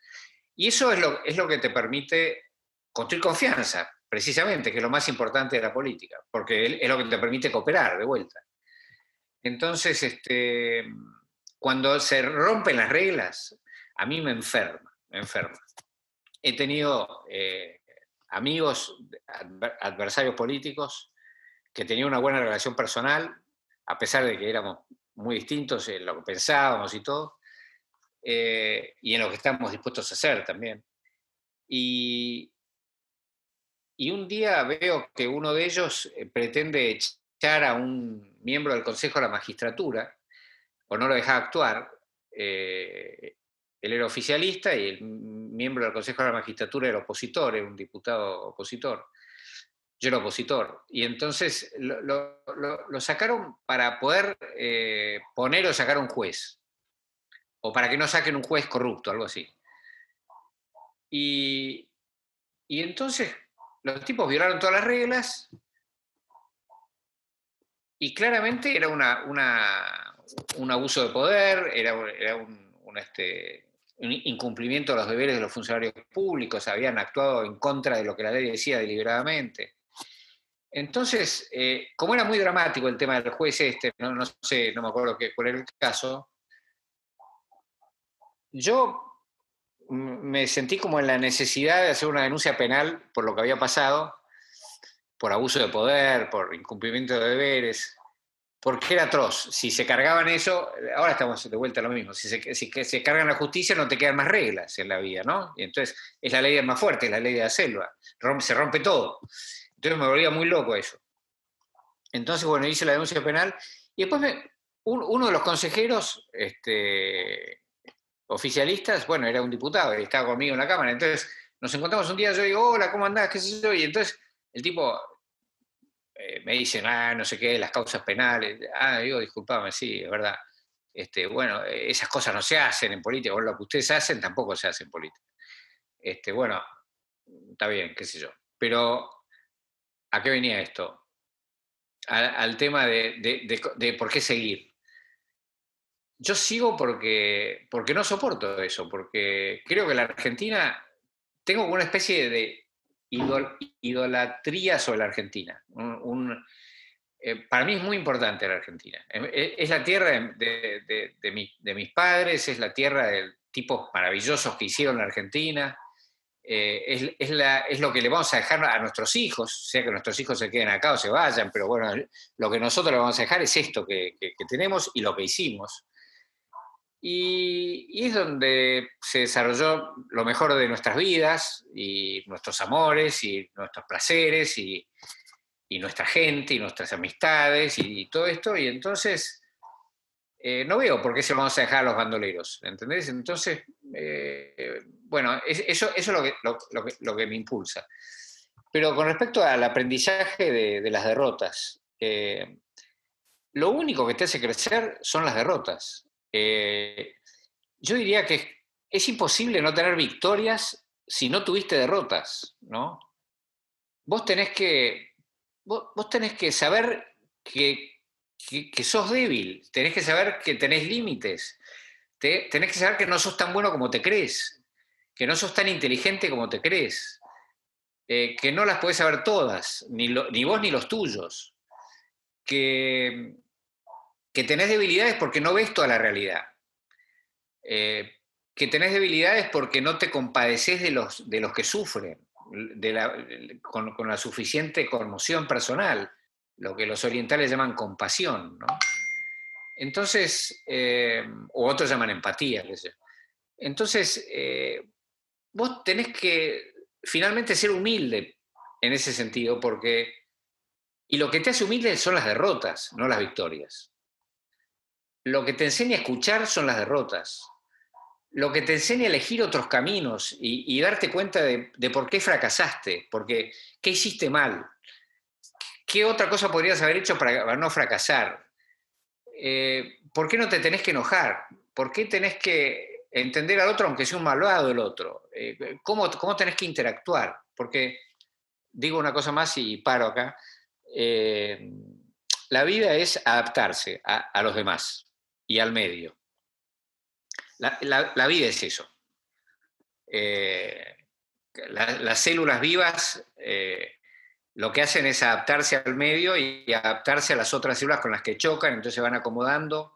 Y 0.55 0.67
eso 0.67 0.91
es 0.91 0.99
lo, 0.99 1.23
es 1.25 1.35
lo 1.35 1.47
que 1.47 1.57
te 1.57 1.71
permite 1.71 2.43
construir 2.91 3.23
confianza, 3.23 3.91
precisamente, 4.07 4.71
que 4.71 4.77
es 4.77 4.83
lo 4.83 4.89
más 4.89 5.07
importante 5.09 5.55
de 5.55 5.63
la 5.63 5.73
política, 5.73 6.17
porque 6.29 6.77
es 6.79 6.87
lo 6.87 6.97
que 6.97 7.05
te 7.05 7.17
permite 7.17 7.51
cooperar 7.51 7.97
de 7.97 8.05
vuelta. 8.05 8.39
Entonces, 9.41 10.01
este, 10.03 10.85
cuando 11.57 11.99
se 11.99 12.21
rompen 12.21 12.77
las 12.77 12.89
reglas, 12.89 13.57
a 13.95 14.05
mí 14.05 14.21
me 14.21 14.31
enferma, 14.31 14.93
me 15.09 15.19
enferma. 15.19 15.59
He 16.41 16.55
tenido 16.55 17.25
eh, 17.29 17.81
amigos, 18.33 18.97
adversarios 19.79 20.35
políticos, 20.35 21.11
que 21.71 21.85
tenían 21.85 22.07
una 22.07 22.19
buena 22.19 22.39
relación 22.39 22.75
personal, 22.75 23.33
a 23.85 23.97
pesar 23.97 24.25
de 24.25 24.37
que 24.37 24.49
éramos 24.49 24.79
muy 25.15 25.35
distintos 25.35 25.87
en 25.89 26.05
lo 26.05 26.17
que 26.17 26.33
pensábamos 26.33 26.93
y 26.93 27.01
todo, 27.01 27.37
eh, 28.21 28.95
y 29.01 29.13
en 29.15 29.21
lo 29.21 29.29
que 29.29 29.35
estamos 29.35 29.71
dispuestos 29.71 30.11
a 30.11 30.15
hacer 30.15 30.43
también. 30.43 30.83
Y, 31.67 32.51
y 33.97 34.11
un 34.11 34.27
día 34.27 34.63
veo 34.63 35.09
que 35.15 35.27
uno 35.27 35.53
de 35.53 35.65
ellos 35.65 36.11
eh, 36.15 36.25
pretende 36.25 36.89
echar 36.89 37.63
a 37.63 37.73
un 37.73 38.37
miembro 38.41 38.73
del 38.73 38.83
Consejo 38.83 39.19
de 39.19 39.25
la 39.25 39.31
Magistratura, 39.31 40.17
o 40.87 40.97
no 40.97 41.07
lo 41.07 41.15
dejaba 41.15 41.45
actuar, 41.45 41.91
eh, 42.31 43.35
él 43.83 43.91
era 43.91 44.05
oficialista 44.05 44.73
y 44.73 44.87
el 44.87 45.01
miembro 45.01 45.83
del 45.83 45.91
Consejo 45.91 46.23
de 46.23 46.29
la 46.29 46.39
Magistratura 46.39 46.87
era 46.87 46.99
opositor, 46.99 47.53
era 47.53 47.67
un 47.67 47.75
diputado 47.75 48.47
opositor. 48.47 49.07
Yo 49.99 50.07
era 50.07 50.19
opositor. 50.19 50.85
Y 50.87 51.03
entonces 51.03 51.75
lo, 51.77 52.41
sacaron 53.01 53.57
para 53.65 53.99
poder 53.99 54.37
eh, 54.57 55.19
poner 55.35 55.65
o 55.67 55.73
sacar 55.73 55.97
un 55.97 56.07
juez. 56.07 56.61
O 57.59 57.73
para 57.73 57.89
que 57.89 57.97
no 57.97 58.07
saquen 58.07 58.37
un 58.37 58.43
juez 58.43 58.67
corrupto, 58.67 59.11
algo 59.11 59.25
así. 59.25 59.53
Y, 61.09 61.89
y 62.69 62.81
entonces 62.81 63.35
los 63.81 64.05
tipos 64.05 64.29
violaron 64.29 64.59
todas 64.59 64.75
las 64.75 64.85
reglas 64.85 65.49
y 67.99 68.13
claramente 68.13 68.77
era 68.77 68.87
una, 68.87 69.23
un 69.25 70.71
abuso 70.71 71.05
de 71.05 71.13
poder, 71.13 71.69
era, 71.73 71.95
un, 71.95 72.09
este, 72.97 73.65
un, 73.65 73.72
incumplimiento 74.11 74.93
de 74.93 74.99
los 74.99 75.09
deberes 75.09 75.35
de 75.35 75.41
los 75.41 75.51
funcionarios 75.51 75.93
públicos, 76.13 76.67
habían 76.67 76.97
actuado 76.97 77.43
en 77.43 77.57
contra 77.57 77.97
de 77.97 78.03
lo 78.03 78.15
que 78.15 78.23
la 78.23 78.31
ley 78.31 78.51
decía 78.51 78.79
deliberadamente. 78.79 79.75
Entonces, 80.71 81.47
eh, 81.51 81.89
como 81.95 82.15
era 82.15 82.23
muy 82.23 82.39
dramático 82.39 82.87
el 82.87 82.97
tema 82.97 83.21
del 83.21 83.31
juez 83.31 83.61
este, 83.61 83.93
no, 83.99 84.25
sé, 84.41 84.73
no 84.73 84.81
me 84.81 84.87
acuerdo 84.89 85.17
qué, 85.17 85.33
cuál 85.35 85.49
era 85.49 85.57
el 85.59 85.65
caso, 85.77 86.29
yo 88.51 89.03
me 89.89 90.47
sentí 90.47 90.77
como 90.77 90.99
en 90.99 91.07
la 91.07 91.17
necesidad 91.17 91.81
de 91.81 91.89
hacer 91.89 92.09
una 92.09 92.23
denuncia 92.23 92.57
penal 92.57 93.03
por 93.13 93.23
lo 93.23 93.35
que 93.35 93.41
había 93.41 93.57
pasado, 93.57 94.15
por 95.17 95.31
abuso 95.31 95.59
de 95.59 95.69
poder, 95.69 96.29
por 96.29 96.53
incumplimiento 96.55 97.19
de 97.19 97.29
deberes, 97.29 97.95
porque 98.63 98.93
era 98.93 99.03
atroz. 99.03 99.49
Si 99.51 99.69
se 99.69 99.85
cargaban 99.85 100.29
eso, 100.29 100.71
ahora 100.95 101.11
estamos 101.11 101.49
de 101.49 101.57
vuelta 101.57 101.81
a 101.81 101.83
lo 101.83 101.89
mismo. 101.89 102.13
Si 102.13 102.29
se, 102.29 103.03
cargan 103.03 103.27
la 103.27 103.35
justicia, 103.35 103.75
no 103.75 103.89
te 103.89 103.97
quedan 103.97 104.15
más 104.15 104.29
reglas 104.29 104.79
en 104.79 104.87
la 104.87 104.99
vida, 104.99 105.21
¿no? 105.25 105.51
Y 105.57 105.63
entonces 105.63 105.97
es 106.21 106.31
la 106.31 106.41
ley 106.41 106.61
más 106.61 106.79
fuerte, 106.79 107.07
es 107.07 107.11
la 107.11 107.19
ley 107.19 107.33
de 107.33 107.41
la 107.41 107.49
selva. 107.49 107.91
se 108.39 108.53
rompe 108.53 108.79
todo. 108.79 109.19
Entonces 109.75 109.99
me 109.99 110.07
volvía 110.07 110.29
muy 110.29 110.45
loco 110.45 110.77
eso. 110.77 110.97
Entonces, 112.13 112.45
bueno, 112.45 112.65
hice 112.65 112.85
la 112.85 112.93
denuncia 112.93 113.21
penal 113.21 113.53
y 113.97 114.05
después 114.05 114.33
uno 114.85 115.25
de 115.25 115.31
los 115.33 115.41
consejeros 115.41 116.29
este, 116.31 117.63
oficialistas, 118.27 119.05
bueno, 119.07 119.27
era 119.27 119.41
un 119.41 119.49
diputado 119.49 119.99
y 119.99 120.03
estaba 120.03 120.27
conmigo 120.29 120.53
en 120.53 120.59
la 120.59 120.67
Cámara. 120.69 120.91
Entonces 120.91 121.29
nos 121.59 121.73
encontramos 121.73 122.09
un 122.09 122.15
día, 122.15 122.31
yo 122.31 122.43
digo, 122.43 122.69
hola, 122.69 122.89
¿cómo 122.93 123.05
andás? 123.05 123.29
¿Qué 123.29 123.39
sé 123.39 123.59
yo? 123.61 123.73
Y 123.73 123.83
entonces 123.83 124.17
el 124.53 124.61
tipo, 124.61 124.97
eh, 126.15 126.41
me 126.45 126.53
dicen, 126.53 126.85
ah, 126.85 127.15
no 127.15 127.25
sé 127.25 127.39
qué, 127.39 127.57
las 127.57 127.71
causas 127.71 128.03
penales. 128.03 128.59
Ah, 128.75 128.99
digo, 128.99 129.19
disculpame, 129.19 129.71
sí, 129.71 130.01
es 130.03 130.09
verdad. 130.09 130.35
Este, 130.93 131.25
bueno, 131.25 131.63
esas 131.63 132.07
cosas 132.07 132.35
no 132.35 132.41
se 132.41 132.57
hacen 132.57 132.93
en 132.93 133.01
política, 133.01 133.33
o 133.33 133.41
lo 133.41 133.57
que 133.57 133.63
ustedes 133.63 133.89
hacen 133.91 134.21
tampoco 134.21 134.55
se 134.55 134.67
hace 134.67 134.83
en 134.83 134.91
política. 134.91 135.25
Este, 135.99 136.31
bueno, 136.31 136.61
está 137.51 137.67
bien, 137.67 137.95
qué 137.95 138.05
sé 138.05 138.19
yo. 138.19 138.29
Pero, 138.57 139.09
¿a 140.11 140.21
qué 140.21 140.29
venía 140.29 140.61
esto? 140.61 141.01
Al, 142.07 142.57
tema 142.57 142.85
de, 142.85 143.95
por 143.97 144.11
qué 144.11 144.21
seguir. 144.21 144.71
Yo 146.17 146.35
sigo 146.35 146.77
porque, 146.77 147.67
porque 147.71 147.93
no 147.93 148.03
soporto 148.03 148.61
eso, 148.61 148.87
porque 148.87 149.61
creo 149.65 149.87
que 149.87 149.93
la 149.93 150.03
Argentina, 150.03 150.85
tengo 151.43 151.65
una 151.65 151.83
especie 151.83 152.29
de 152.29 152.62
idolatría 153.81 154.79
sobre 154.79 154.99
la 154.99 155.05
Argentina. 155.05 155.63
Eh, 157.19 157.47
para 157.49 157.63
mí 157.65 157.75
es 157.75 157.83
muy 157.83 157.97
importante 157.97 158.47
la 158.47 158.55
Argentina. 158.55 158.99
Es, 159.09 159.69
la 159.69 159.83
tierra 159.83 160.11
de, 160.35 161.73
mis 161.73 161.93
padres, 161.93 162.47
es 162.49 162.59
la 162.59 162.73
tierra 162.73 163.07
de 163.07 163.33
tipos 163.51 163.89
maravillosos 163.93 164.55
que 164.57 164.65
hicieron 164.65 164.97
la 164.97 165.05
Argentina. 165.05 165.77
Eh, 166.43 167.15
es, 167.17 167.79
lo 167.79 167.93
que 167.93 168.01
le 168.01 168.09
vamos 168.09 168.33
a 168.33 168.37
dejar 168.37 168.63
a 168.65 168.79
nuestros 168.79 169.15
hijos, 169.15 169.69
sea 169.69 169.83
que 169.83 169.91
nuestros 169.91 170.19
hijos 170.19 170.37
se 170.37 170.51
queden 170.51 170.67
acá 170.67 170.93
o 170.93 170.97
se 170.97 171.09
vayan, 171.09 171.49
pero 171.51 171.67
bueno, 171.67 171.93
lo 172.37 172.51
que 172.51 172.59
nosotros 172.59 172.91
le 172.91 172.99
vamos 172.99 173.17
a 173.17 173.21
dejar 173.21 173.41
es 173.41 173.55
esto 173.55 173.85
que 173.85 174.17
tenemos 174.49 174.91
y 174.93 175.01
lo 175.01 175.15
que 175.15 175.23
hicimos. 175.23 175.85
Y, 177.05 178.07
es 178.07 178.13
donde 178.13 178.87
se 179.01 179.19
desarrolló 179.19 179.93
lo 180.09 180.23
mejor 180.23 180.53
de 180.53 180.69
nuestras 180.69 180.95
vidas 180.95 181.65
y 181.75 182.23
nuestros 182.27 182.61
amores 182.61 183.21
y 183.25 183.49
nuestros 183.55 183.85
placeres 183.87 184.57
y, 184.57 184.87
nuestra 185.71 186.05
gente 186.05 186.53
y 186.53 186.59
nuestras 186.59 186.93
amistades 186.93 187.77
y, 187.77 188.07
todo 188.09 188.25
esto. 188.27 188.55
Y 188.55 188.67
entonces 188.67 189.41
eh, 190.39 190.63
no 190.65 190.77
veo 190.77 191.01
por 191.01 191.13
qué 191.13 191.21
se 191.21 191.33
lo 191.33 191.39
vamos 191.39 191.57
a 191.57 191.61
dejar 191.61 191.79
a 191.79 191.83
los 191.83 191.95
bandoleros, 191.95 192.59
¿entendés? 192.63 193.09
Entonces, 193.09 193.63
eh, 193.93 194.79
bueno, 194.85 195.41
eso, 195.45 195.89
eso 195.93 195.93
es 195.95 196.07
lo 196.07 196.23
que, 196.23 196.33
lo, 197.01 197.15
que, 197.17 197.27
me 197.27 197.35
impulsa. 197.35 197.85
Pero 198.71 198.95
con 198.95 199.07
respecto 199.07 199.43
al 199.43 199.63
aprendizaje 199.63 200.51
de, 200.51 200.89
las 200.89 201.05
derrotas, 201.05 201.81
eh, 201.99 202.59
lo 203.53 203.71
único 203.71 204.07
que 204.07 204.13
te 204.13 204.23
hace 204.23 204.39
crecer 204.39 204.99
son 205.01 205.25
las 205.25 205.35
derrotas. 205.35 206.07
Eh, 206.35 207.17
yo 207.79 207.95
diría 207.95 208.25
que 208.25 208.63
es 208.89 209.07
imposible 209.07 209.61
no 209.61 209.73
tener 209.73 209.95
victorias 209.95 210.87
si 211.05 211.29
no 211.29 211.43
tuviste 211.43 211.77
derrotas, 211.77 212.57
¿no? 212.61 212.99
Vos 214.05 214.25
tenés 214.25 214.49
que, 214.49 215.11
vos, 215.63 216.09
tenés 216.09 216.33
que 216.33 216.51
saber 216.51 217.17
que, 217.43 217.99
que, 218.37 218.83
sos 218.83 219.11
débil, 219.11 219.69
tenés 219.71 219.93
que 219.93 220.01
saber 220.01 220.39
que 220.43 220.55
tenés 220.55 220.87
límites, 220.87 221.59
tenés 222.19 222.71
que 222.71 222.79
saber 222.79 222.97
que 222.97 223.05
no 223.05 223.19
sos 223.19 223.37
tan 223.37 223.53
bueno 223.53 223.71
como 223.71 223.89
te 223.89 224.01
crees, 224.01 224.61
que 225.13 225.27
no 225.27 225.35
sos 225.35 225.53
tan 225.53 225.67
inteligente 225.67 226.29
como 226.29 226.49
te 226.49 226.61
crees, 226.61 227.21
eh, 228.07 228.35
que 228.41 228.51
no 228.51 228.65
las 228.65 228.79
podés 228.79 228.97
saber 228.97 229.23
todas, 229.23 229.85
ni, 229.89 230.07
ni 230.07 230.43
vos 230.43 230.59
ni 230.59 230.71
los 230.71 230.87
tuyos, 230.87 231.53
que, 232.43 233.42
que 234.33 234.43
tenés 234.43 234.67
debilidades 234.67 235.15
porque 235.15 235.39
no 235.39 235.53
ves 235.53 235.73
toda 235.73 235.87
la 235.87 235.99
realidad. 235.99 236.41
Eh, 237.63 238.11
que 238.55 238.67
tenés 238.67 238.91
debilidades 238.91 239.49
porque 239.49 239.81
no 239.81 239.97
te 239.97 240.09
compadeces 240.09 240.81
de 240.81 240.91
los, 240.91 241.29
de 241.29 241.39
los 241.39 241.53
que 241.53 241.63
sufren, 241.63 242.19
con, 243.61 244.07
la 244.07 244.17
suficiente 244.17 244.87
conmoción 244.87 245.47
personal, 245.47 246.11
lo 246.57 246.75
que 246.75 246.85
los 246.85 247.03
orientales 247.03 247.49
llaman 247.49 247.73
compasión. 247.73 248.59
Entonces, 249.75 250.63
eh, 250.67 251.23
o 251.53 251.67
otros 251.67 251.89
llaman 251.89 252.11
empatía. 252.11 252.63
Entonces, 253.57 254.27
eh, 254.31 254.83
vos 255.51 255.83
tenés 255.83 256.09
que 256.09 256.73
finalmente 257.01 257.55
ser 257.55 257.71
humilde 257.71 258.37
en 258.81 258.93
ese 258.93 259.13
sentido, 259.13 259.59
porque... 259.59 260.13
Y 261.07 261.17
lo 261.17 261.29
que 261.29 261.39
te 261.39 261.51
hace 261.51 261.63
humilde 261.63 261.95
son 261.97 262.15
las 262.15 262.25
derrotas, 262.25 262.93
no 262.93 263.07
las 263.07 263.19
victorias. 263.19 263.92
Lo 265.25 265.45
que 265.45 265.53
te 265.53 265.65
enseña 265.65 265.97
a 265.97 265.99
escuchar 265.99 266.47
son 266.47 266.65
las 266.67 266.77
derrotas. 266.77 267.47
Lo 268.31 268.51
que 268.51 268.61
te 268.61 268.73
enseña 268.73 269.03
a 269.03 269.07
elegir 269.07 269.41
otros 269.43 269.67
caminos 269.67 270.35
y, 270.39 270.79
darte 270.81 271.09
cuenta 271.09 271.43
de, 271.43 271.89
por 271.91 272.09
qué 272.09 272.19
fracasaste, 272.19 273.07
porque 273.11 273.51
qué 273.79 273.91
hiciste 273.91 274.29
mal, 274.29 274.65
qué 275.85 276.03
otra 276.03 276.29
cosa 276.29 276.51
podrías 276.51 276.81
haber 276.81 276.97
hecho 276.97 277.17
para, 277.17 277.55
no 277.55 277.69
fracasar, 277.69 278.43
eh, 279.39 279.99
por 280.13 280.27
qué 280.27 280.37
no 280.37 280.49
te 280.49 280.59
tenés 280.59 280.81
que 280.81 280.91
enojar, 280.91 281.45
por 281.75 281.91
qué 281.91 282.05
tenés 282.05 282.37
que 282.37 283.05
entender 283.11 283.59
al 283.59 283.69
otro 283.69 283.85
aunque 283.85 284.05
sea 284.05 284.17
un 284.17 284.23
malvado 284.23 284.71
el 284.71 284.79
otro, 284.79 285.29
eh, 285.31 285.77
¿cómo, 285.83 286.09
¿cómo, 286.09 286.35
tenés 286.35 286.55
que 286.55 286.65
interactuar, 286.65 287.37
porque 287.55 287.99
digo 288.73 288.97
una 288.97 289.13
cosa 289.13 289.31
más 289.31 289.57
y 289.57 289.77
paro 289.77 290.07
acá. 290.07 290.35
Eh, 290.95 291.71
la 292.49 292.63
vida 292.63 292.95
es 292.95 293.21
adaptarse 293.23 294.01
a, 294.03 294.43
los 294.43 294.55
demás 294.55 295.07
y 295.53 295.59
al 295.59 295.71
medio. 295.71 296.17
La, 297.59 298.27
vida 298.27 298.47
es 298.47 298.63
eso. 298.63 298.89
Eh, 300.07 300.97
las 301.69 302.19
células 302.19 302.59
vivas 302.59 303.23
eh, 303.37 303.97
lo 304.55 304.71
que 304.71 304.81
hacen 304.81 305.05
es 305.05 305.21
adaptarse 305.21 305.75
al 305.75 305.93
medio 305.95 306.35
y, 306.35 306.65
adaptarse 306.73 307.33
a 307.33 307.35
las 307.35 307.53
otras 307.53 307.77
células 307.77 307.99
con 307.99 308.11
las 308.11 308.23
que 308.23 308.35
chocan, 308.35 308.73
entonces 308.73 308.95
se 308.95 309.01
van 309.01 309.13
acomodando 309.13 309.93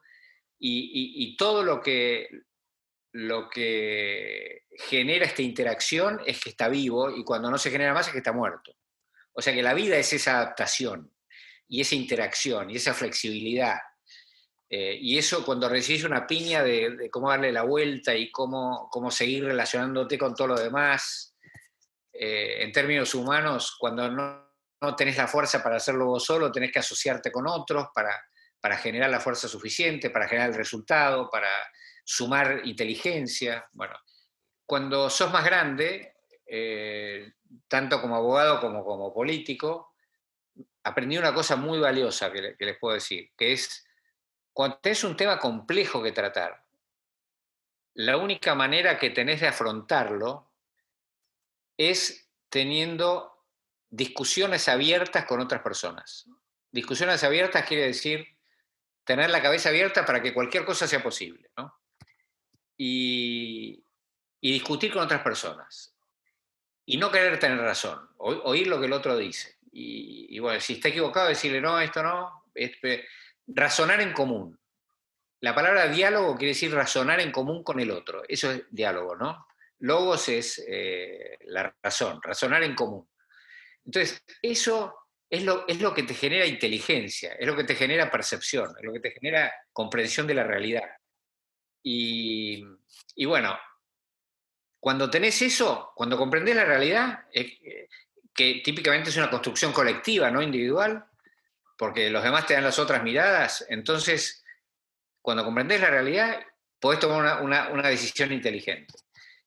y, 0.59 1.35
todo 1.37 1.63
lo 1.63 1.81
que, 1.81 2.29
lo 3.13 3.49
que 3.49 4.65
genera 4.69 5.25
esta 5.25 5.41
interacción 5.41 6.21
es 6.23 6.39
que 6.39 6.51
está 6.51 6.67
vivo 6.67 7.09
y 7.09 7.23
cuando 7.23 7.49
no 7.49 7.57
se 7.57 7.71
genera 7.71 7.95
más 7.95 8.05
es 8.05 8.13
que 8.13 8.19
está 8.19 8.31
muerto. 8.31 8.75
O 9.33 9.41
sea 9.41 9.53
que 9.53 9.63
la 9.63 9.73
vida 9.73 9.97
es 9.97 10.13
esa 10.13 10.37
adaptación 10.37 11.11
y 11.67 11.81
esa 11.81 11.95
interacción 11.95 12.69
y 12.69 12.75
esa 12.75 12.93
flexibilidad 12.93 13.77
eh, 14.69 14.97
y 14.99 15.17
eso 15.17 15.45
cuando 15.45 15.69
recibís 15.69 16.03
una 16.03 16.27
piña 16.27 16.61
de, 16.61 17.09
cómo 17.09 17.29
darle 17.29 17.51
la 17.51 17.63
vuelta 17.63 18.13
y 18.13 18.29
cómo, 18.31 18.89
cómo 18.91 19.09
seguir 19.11 19.45
relacionándote 19.45 20.17
con 20.17 20.35
todo 20.35 20.47
lo 20.47 20.59
demás, 20.59 21.35
eh, 22.11 22.63
en 22.63 22.71
términos 22.73 23.15
humanos, 23.15 23.77
cuando 23.79 24.09
no, 24.09 24.51
no, 24.81 24.95
tenés 24.95 25.17
la 25.17 25.27
fuerza 25.27 25.63
para 25.63 25.77
hacerlo 25.77 26.07
vos 26.07 26.25
solo, 26.25 26.51
tenés 26.51 26.71
que 26.71 26.79
asociarte 26.79 27.31
con 27.31 27.47
otros 27.47 27.87
para, 27.93 28.13
para 28.59 28.77
generar 28.77 29.09
la 29.09 29.21
fuerza 29.21 29.47
suficiente, 29.47 30.09
para 30.09 30.27
generar 30.27 30.49
el 30.49 30.55
resultado, 30.55 31.29
para 31.29 31.49
sumar 32.03 32.61
inteligencia. 32.65 33.65
Bueno, 33.71 33.95
cuando 34.65 35.09
sos 35.09 35.31
más 35.31 35.45
grande, 35.45 36.15
eh, 36.45 37.31
tanto 37.69 38.01
como 38.01 38.17
abogado 38.17 38.59
como 38.59 38.83
como 38.83 39.13
político, 39.13 39.93
aprendí 40.83 41.17
una 41.17 41.33
cosa 41.33 41.55
muy 41.55 41.79
valiosa 41.79 42.31
que, 42.33 42.55
que 42.57 42.65
les 42.65 42.77
puedo 42.77 42.95
decir, 42.95 43.29
que 43.37 43.53
es 43.53 43.86
cuando 44.57 44.79
tenés 44.79 45.03
un 45.03 45.15
tema 45.15 45.37
complejo 45.37 46.01
que 46.01 46.11
tratar, 46.11 46.65
la 47.93 48.17
única 48.17 48.55
manera 48.55 48.97
que 48.97 49.11
tenés 49.11 49.39
de 49.39 49.49
afrontarlo 49.49 50.51
es 51.77 52.27
teniendo 52.49 53.45
discusiones 53.87 54.67
abiertas 54.67 55.25
con 55.25 55.41
otras 55.41 55.61
personas. 55.61 56.25
Discusiones 56.71 57.23
abiertas 57.23 57.67
quiere 57.67 57.85
decir 57.85 58.35
tener 59.03 59.29
la 59.29 59.43
cabeza 59.43 59.69
abierta 59.69 60.03
para 60.07 60.23
que 60.23 60.33
cualquier 60.33 60.65
cosa 60.65 60.87
sea 60.87 61.03
posible, 61.03 61.51
y, 62.79 63.85
discutir 64.41 64.91
con 64.91 65.03
otras 65.03 65.21
personas. 65.21 65.95
Y 66.83 66.97
no 66.97 67.11
querer 67.11 67.37
tener 67.37 67.59
razón, 67.59 68.09
oír 68.17 68.65
lo 68.65 68.79
que 68.79 68.87
el 68.87 68.93
otro 68.93 69.15
dice. 69.15 69.59
Y, 69.71 70.39
bueno, 70.39 70.59
si 70.59 70.73
está 70.73 70.87
equivocado, 70.87 71.27
decirle, 71.27 71.61
no, 71.61 71.79
esto 71.79 72.01
no, 72.01 72.49
Razonar 73.47 74.01
en 74.01 74.13
común. 74.13 74.59
La 75.41 75.53
palabra 75.53 75.87
diálogo 75.87 76.35
quiere 76.35 76.53
decir 76.53 76.73
razonar 76.73 77.19
en 77.19 77.31
común 77.31 77.63
con 77.63 77.79
el 77.79 77.91
otro. 77.91 78.23
Eso 78.27 78.51
es 78.51 78.63
diálogo, 78.69 79.15
¿no? 79.15 79.47
Logos 79.79 80.29
es 80.29 80.63
eh, 80.67 81.37
la 81.45 81.73
razón, 81.81 82.19
razonar 82.21 82.63
en 82.63 82.73
común. 82.73 83.07
Entonces, 83.85 84.23
eso 84.41 85.07
es 85.29 85.43
lo, 85.43 85.93
que 85.93 86.03
te 86.03 86.13
genera 86.13 86.45
inteligencia, 86.45 87.33
es 87.33 87.45
lo 87.45 87.55
que 87.55 87.63
te 87.63 87.75
genera 87.75 88.09
percepción, 88.09 88.73
es 88.77 88.83
lo 88.83 88.93
que 88.93 88.99
te 88.99 89.11
genera 89.11 89.53
comprensión 89.71 90.25
de 90.25 90.33
la 90.33 90.43
realidad. 90.43 90.89
Y, 91.83 92.65
bueno, 93.25 93.57
cuando 94.79 95.09
tenés 95.09 95.41
eso, 95.41 95.91
cuando 95.95 96.17
comprendés 96.17 96.55
la 96.55 96.65
realidad, 96.65 97.25
eh, 97.33 97.87
que 98.33 98.61
típicamente 98.63 99.09
es 99.09 99.17
una 99.17 99.29
construcción 99.29 99.71
colectiva, 99.71 100.31
no 100.31 100.41
individual, 100.41 101.05
porque 101.77 102.09
los 102.09 102.23
demás 102.23 102.45
te 102.45 102.55
dan 102.55 102.63
las 102.63 102.79
otras 102.79 103.03
miradas, 103.03 103.65
entonces, 103.69 104.43
cuando 105.21 105.45
comprendés 105.45 105.81
la 105.81 105.89
realidad, 105.89 106.39
podés 106.79 106.99
tomar 106.99 107.41
una, 107.41 107.89
decisión 107.89 108.31
inteligente 108.31 108.95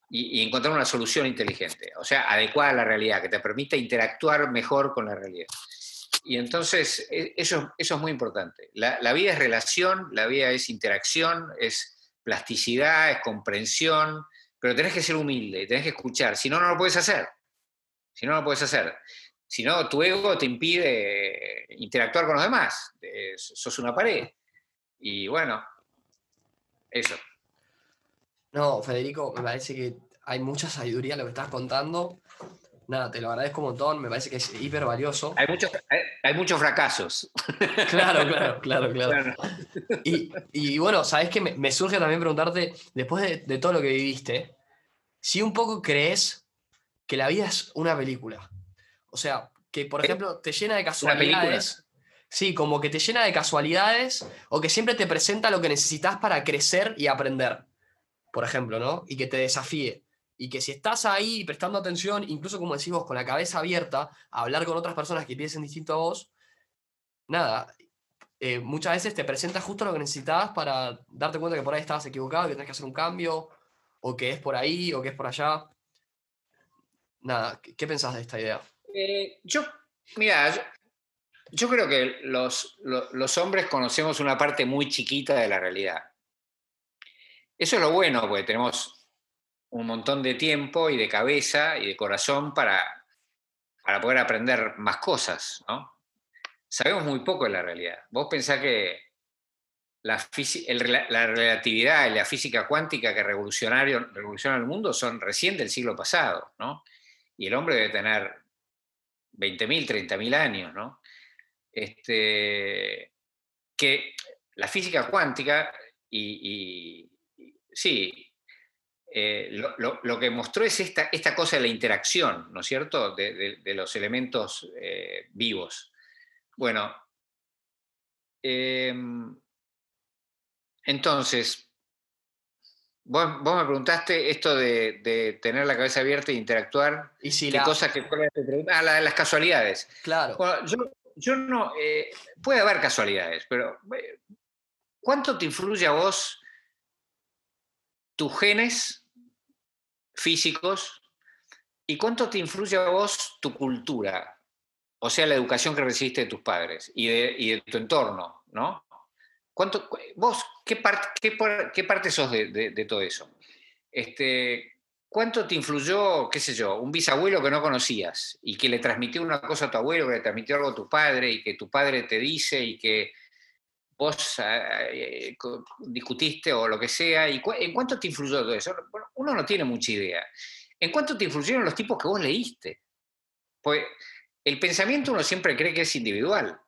y, 0.09 0.43
encontrar 0.43 0.75
una 0.75 0.85
solución 0.85 1.27
inteligente, 1.27 1.93
o 1.97 2.05
sea, 2.05 2.31
adecuada 2.31 2.71
a 2.71 2.75
la 2.75 2.85
realidad, 2.85 3.21
que 3.21 3.29
te 3.29 3.41
permita 3.41 3.77
interactuar 3.77 4.51
mejor 4.51 4.95
con 4.95 5.07
la 5.07 5.15
realidad. 5.15 5.47
Y 6.25 6.37
entonces, 6.37 7.07
e, 7.11 7.35
eso, 7.37 7.73
eso 7.77 7.95
es 7.95 8.01
muy 8.01 8.11
importante. 8.11 8.71
La, 8.75 9.13
vida 9.13 9.33
es 9.33 9.39
relación, 9.39 10.09
la 10.13 10.27
vida 10.27 10.51
es 10.51 10.69
interacción, 10.69 11.49
es 11.59 12.13
plasticidad, 12.23 13.11
es 13.11 13.21
comprensión, 13.23 14.25
pero 14.59 14.75
tenés 14.75 14.93
que 14.93 15.03
ser 15.03 15.17
humilde, 15.17 15.67
tenés 15.67 15.85
que 15.85 15.91
escuchar, 15.91 16.37
si 16.37 16.51
no, 16.51 16.61
no 16.61 16.69
lo 16.69 16.77
puedes 16.77 16.97
hacer. 16.97 17.29
Si 18.13 18.27
no, 18.27 18.33
no 18.33 18.39
lo 18.39 18.45
puedes 18.45 18.63
hacer. 18.63 18.95
Si 19.51 19.65
no, 19.65 19.89
tu 19.89 20.01
ego 20.03 20.39
te 20.39 20.47
impide 20.47 21.67
interactuar 21.71 22.27
con 22.27 22.35
los 22.37 22.45
demás. 22.45 22.93
sos 23.37 23.79
una 23.81 23.93
pared. 23.93 24.29
Y 25.01 25.27
bueno, 25.27 25.61
eso. 26.89 27.17
No, 28.53 28.81
Federico, 28.83 29.33
me 29.37 29.43
parece 29.43 29.75
que 29.75 29.97
hay 30.27 30.39
mucha 30.39 30.69
sabiduría 30.69 31.15
en 31.15 31.21
lo 31.21 31.25
que 31.25 31.31
estás 31.31 31.49
contando 31.49 32.21
nada, 32.91 33.11
te 33.11 33.21
lo 33.21 33.31
agradezco 33.31 33.61
un 33.61 33.69
montón, 33.69 34.03
me 34.03 34.09
parece 34.09 34.29
que 34.29 34.37
es 34.37 34.53
hiper 34.61 34.85
valioso. 34.85 35.33
Hay 35.37 35.47
muchos, 35.47 35.71
hay, 36.23 36.35
muchos 36.35 36.59
fracasos. 36.59 37.31
Claro, 37.89 38.29
claro, 38.29 38.61
claro, 38.61 38.93
claro. 38.93 39.35
Y, 40.03 40.79
bueno, 40.79 41.05
sabes 41.05 41.31
que 41.31 41.41
me, 41.41 41.73
surge 41.73 41.99
también 41.99 42.21
preguntarte, 42.21 42.75
después 42.95 43.47
de, 43.47 43.59
todo 43.59 43.73
lo 43.73 43.81
que 43.81 43.89
viviste, 43.89 44.57
si 45.21 45.41
un 45.41 45.53
poco 45.53 45.81
crees 45.81 46.47
que 47.07 47.17
la 47.17 47.29
vida 47.29 47.47
es 47.47 47.71
una 47.75 47.97
película. 47.97 48.51
O 49.11 49.17
sea, 49.17 49.51
que 49.71 49.87
por 49.87 50.05
ejemplo 50.05 50.39
te 50.39 50.53
llena 50.53 50.77
de 50.77 50.85
casualidades. 50.85 51.85
Sí, 52.29 52.55
como 52.55 52.81
que 52.81 52.91
te 52.91 53.01
llena 53.01 53.25
de 53.25 53.33
casualidades 53.33 54.25
o 54.51 54.61
que 54.61 54.69
siempre 54.69 54.95
te 54.95 55.07
presenta 55.07 55.51
lo 55.51 55.61
que 55.61 55.69
necesitas 55.69 56.19
para 56.19 56.45
crecer 56.45 56.95
y 56.97 57.09
aprender. 57.09 57.65
Por 58.33 58.45
ejemplo, 58.45 58.79
¿no? 58.79 59.05
Y 59.09 59.17
que 59.17 59.27
te 59.27 59.37
desafíe 59.37 60.05
y 60.41 60.49
que 60.49 60.63
si 60.63 60.73
estás 60.73 61.05
ahí 61.05 61.45
prestando 61.45 61.77
atención, 61.77 62.25
incluso 62.27 62.59
como 62.59 62.73
decimos, 62.73 63.05
con 63.05 63.15
la 63.15 63.27
cabeza 63.27 63.59
abierta, 63.59 64.11
a 64.31 64.41
hablar 64.41 64.65
con 64.65 64.75
otras 64.75 64.95
personas 64.95 65.27
que 65.27 65.37
piensen 65.37 65.61
distinto 65.61 65.93
a 65.93 65.97
vos, 65.97 66.31
nada, 67.29 67.75
eh, 68.39 68.59
muchas 68.59 68.95
veces 68.95 69.13
te 69.13 69.25
presenta 69.25 69.61
justo 69.61 69.85
lo 69.85 69.93
que 69.93 69.99
necesitabas 69.99 70.53
para 70.53 70.99
darte 71.09 71.39
cuenta 71.39 71.59
que 71.59 71.63
por 71.63 71.75
ahí 71.75 71.83
estabas 71.83 72.07
equivocado, 72.07 72.49
que 72.49 72.55
tenés 72.55 72.65
que 72.65 72.73
hacer 72.73 72.87
un 72.87 72.95
cambio, 72.95 73.51
o 74.01 74.17
que 74.17 74.31
es 74.31 74.39
por 74.39 74.57
ahí, 74.57 74.95
o 74.95 75.03
que 75.03 75.11
es 75.11 75.15
por 75.15 75.27
allá. 75.27 75.67
Nada, 77.21 77.61
¿qué, 77.61 77.87
pensás 77.87 78.15
de 78.15 78.23
esta 78.23 78.41
idea? 78.41 78.63
Eh, 78.95 79.39
yo, 79.45 79.65
mira, 80.17 80.75
yo, 81.51 81.69
creo 81.69 81.89
que 81.89 82.21
los, 82.23 82.79
los 82.83 83.39
hombres 83.39 83.67
conocemos 83.67 84.21
una 84.21 84.37
parte 84.37 84.65
muy 84.65 84.89
chiquita 84.89 85.35
de 85.35 85.49
la 85.49 85.61
realidad. 85.61 86.03
Eso 87.57 87.77
es 87.77 87.83
lo 87.83 87.93
bueno, 87.93 88.27
porque 88.29 88.45
tenemos 88.45 89.07
un 89.71 89.87
montón 89.87 90.23
de 90.23 90.35
tiempo 90.35 90.91
y 90.91 90.97
de 90.97 91.09
cabeza 91.09 91.79
y 91.79 91.87
de 91.87 91.97
corazón 91.97 92.55
para, 92.55 92.83
para 93.83 94.01
poder 94.01 94.19
aprender 94.19 94.75
más 94.79 94.97
cosas, 94.97 95.65
¿no? 95.69 95.93
Sabemos 96.69 97.05
muy 97.05 97.21
poco 97.21 97.45
de 97.45 97.51
la 97.51 97.63
realidad. 97.63 97.99
Vos 98.11 98.29
pensás 98.31 98.61
que 98.61 99.01
la, 100.03 100.19
la 101.09 101.27
relatividad 101.27 102.07
y 102.07 102.15
la 102.15 102.25
física 102.25 102.67
cuántica 102.67 103.15
que 103.15 103.23
revolucionaron, 103.23 104.13
el 104.15 104.67
mundo 104.67 104.93
son 104.93 105.21
recién 105.21 105.57
del 105.57 105.69
siglo 105.69 105.97
pasado, 105.97 106.53
¿no? 106.59 106.85
Y 107.37 107.47
el 107.47 107.55
hombre 107.55 107.75
debe 107.77 107.89
tener 107.91 108.40
20.000, 109.41 109.87
30.000 109.87 110.35
años, 110.35 110.75
¿no? 110.75 111.01
Este, 111.73 113.13
que 113.77 114.15
la 114.57 114.69
física 114.69 115.09
cuántica 115.09 115.73
y, 116.11 117.09
sí, 117.73 118.27
eh, 119.13 119.49
lo, 119.53 120.19
que 120.19 120.31
mostró 120.31 120.65
es 120.65 120.81
esta, 120.81 121.09
esta, 121.13 121.35
cosa 121.35 121.57
de 121.57 121.63
la 121.63 121.69
interacción, 121.69 122.53
¿no 122.53 122.61
es 122.61 122.67
cierto?, 122.67 123.15
de, 123.15 123.61
los 123.75 123.95
elementos 123.97 124.71
eh, 124.81 125.29
vivos. 125.31 125.93
Bueno, 126.57 126.95
em, 128.43 129.35
entonces, 130.85 131.70
vos, 133.05 133.43
me 133.43 133.65
preguntaste 133.65 134.31
esto 134.31 134.55
de, 134.55 135.39
tener 135.43 135.67
la 135.67 135.77
cabeza 135.77 136.01
abierta 136.01 136.33
e 136.33 136.37
interactuar. 136.37 137.13
¿Y 137.21 137.31
si 137.31 137.51
¿Qué 137.51 137.61
cosa 137.63 137.93
que 137.93 138.05
Ah, 138.71 138.83
las 138.83 139.15
casualidades. 139.15 139.89
Claro. 140.03 140.37
yo, 141.17 141.37
no. 141.37 141.73
Eh, 141.81 142.11
puede 142.43 142.61
haber 142.61 142.81
casualidades, 142.81 143.47
pero 143.49 143.79
¿cuánto 145.01 145.37
te 145.37 145.45
influye 145.45 145.87
a 145.87 145.93
vos 145.93 146.41
tus 148.17 148.39
genes 148.39 149.07
físicos 150.15 151.01
y 151.87 151.97
cuánto 151.97 152.29
te 152.29 152.39
influye 152.39 152.77
a 152.77 152.89
vos 152.89 153.39
tu 153.41 153.53
cultura, 153.55 154.39
o 155.01 155.11
sea, 155.11 155.27
la 155.27 155.35
educación 155.35 155.75
que 155.75 155.83
recibiste 155.83 156.21
de 156.21 156.27
tus 156.29 156.41
padres 156.41 156.93
y 156.95 157.09
de, 157.09 157.63
tu 157.67 157.79
entorno, 157.79 158.45
¿no? 158.53 158.85
¿Cuánto, 159.53 159.89
vos, 160.17 160.45
qué, 160.65 160.77
parte 160.77 161.09
qué, 161.21 161.85
parte 161.85 162.11
sos 162.11 162.31
de, 162.31 162.87
todo 162.89 163.03
eso? 163.03 163.31
Este, 163.91 164.77
¿Cuánto 165.09 165.47
te 165.47 165.55
influyó, 165.55 166.31
qué 166.31 166.41
sé 166.41 166.55
yo, 166.55 166.77
un 166.77 166.93
bisabuelo 166.93 167.43
que 167.43 167.51
no 167.51 167.61
conocías 167.61 168.39
y 168.43 168.57
que 168.57 168.69
le 168.69 168.79
transmitió 168.79 169.23
una 169.23 169.41
cosa 169.41 169.67
a 169.67 169.71
tu 169.71 169.79
abuelo, 169.79 170.07
que 170.07 170.15
le 170.15 170.21
transmitió 170.21 170.57
algo 170.57 170.71
a 170.71 170.75
tu 170.75 170.89
padre 170.89 171.31
y 171.31 171.43
que 171.43 171.55
tu 171.55 171.69
padre 171.69 172.05
te 172.05 172.19
dice 172.19 172.63
y 172.63 172.79
que 172.79 173.13
vos 173.99 174.37
eh, 174.39 175.37
discutiste 175.81 176.53
o 176.53 176.67
lo 176.67 176.79
que 176.79 176.89
sea, 176.89 177.29
y 177.29 177.43
¿en 177.59 177.75
cuánto 177.75 177.99
te 178.01 178.07
influyó 178.09 178.41
todo 178.41 178.55
eso? 178.55 178.75
uno 179.17 179.35
no 179.35 179.45
tiene 179.45 179.65
mucha 179.65 179.93
idea. 179.93 180.25
¿En 180.79 180.91
cuánto 180.91 181.19
te 181.19 181.25
influyeron 181.25 181.65
los 181.65 181.75
tipos 181.75 181.99
que 181.99 182.09
vos 182.09 182.21
leíste? 182.21 182.81
Pues 183.61 183.85
el 184.43 184.59
pensamiento 184.59 185.13
uno 185.13 185.23
siempre 185.23 185.55
cree 185.55 185.75
que 185.75 185.83
es 185.83 185.97
individual, 185.97 186.59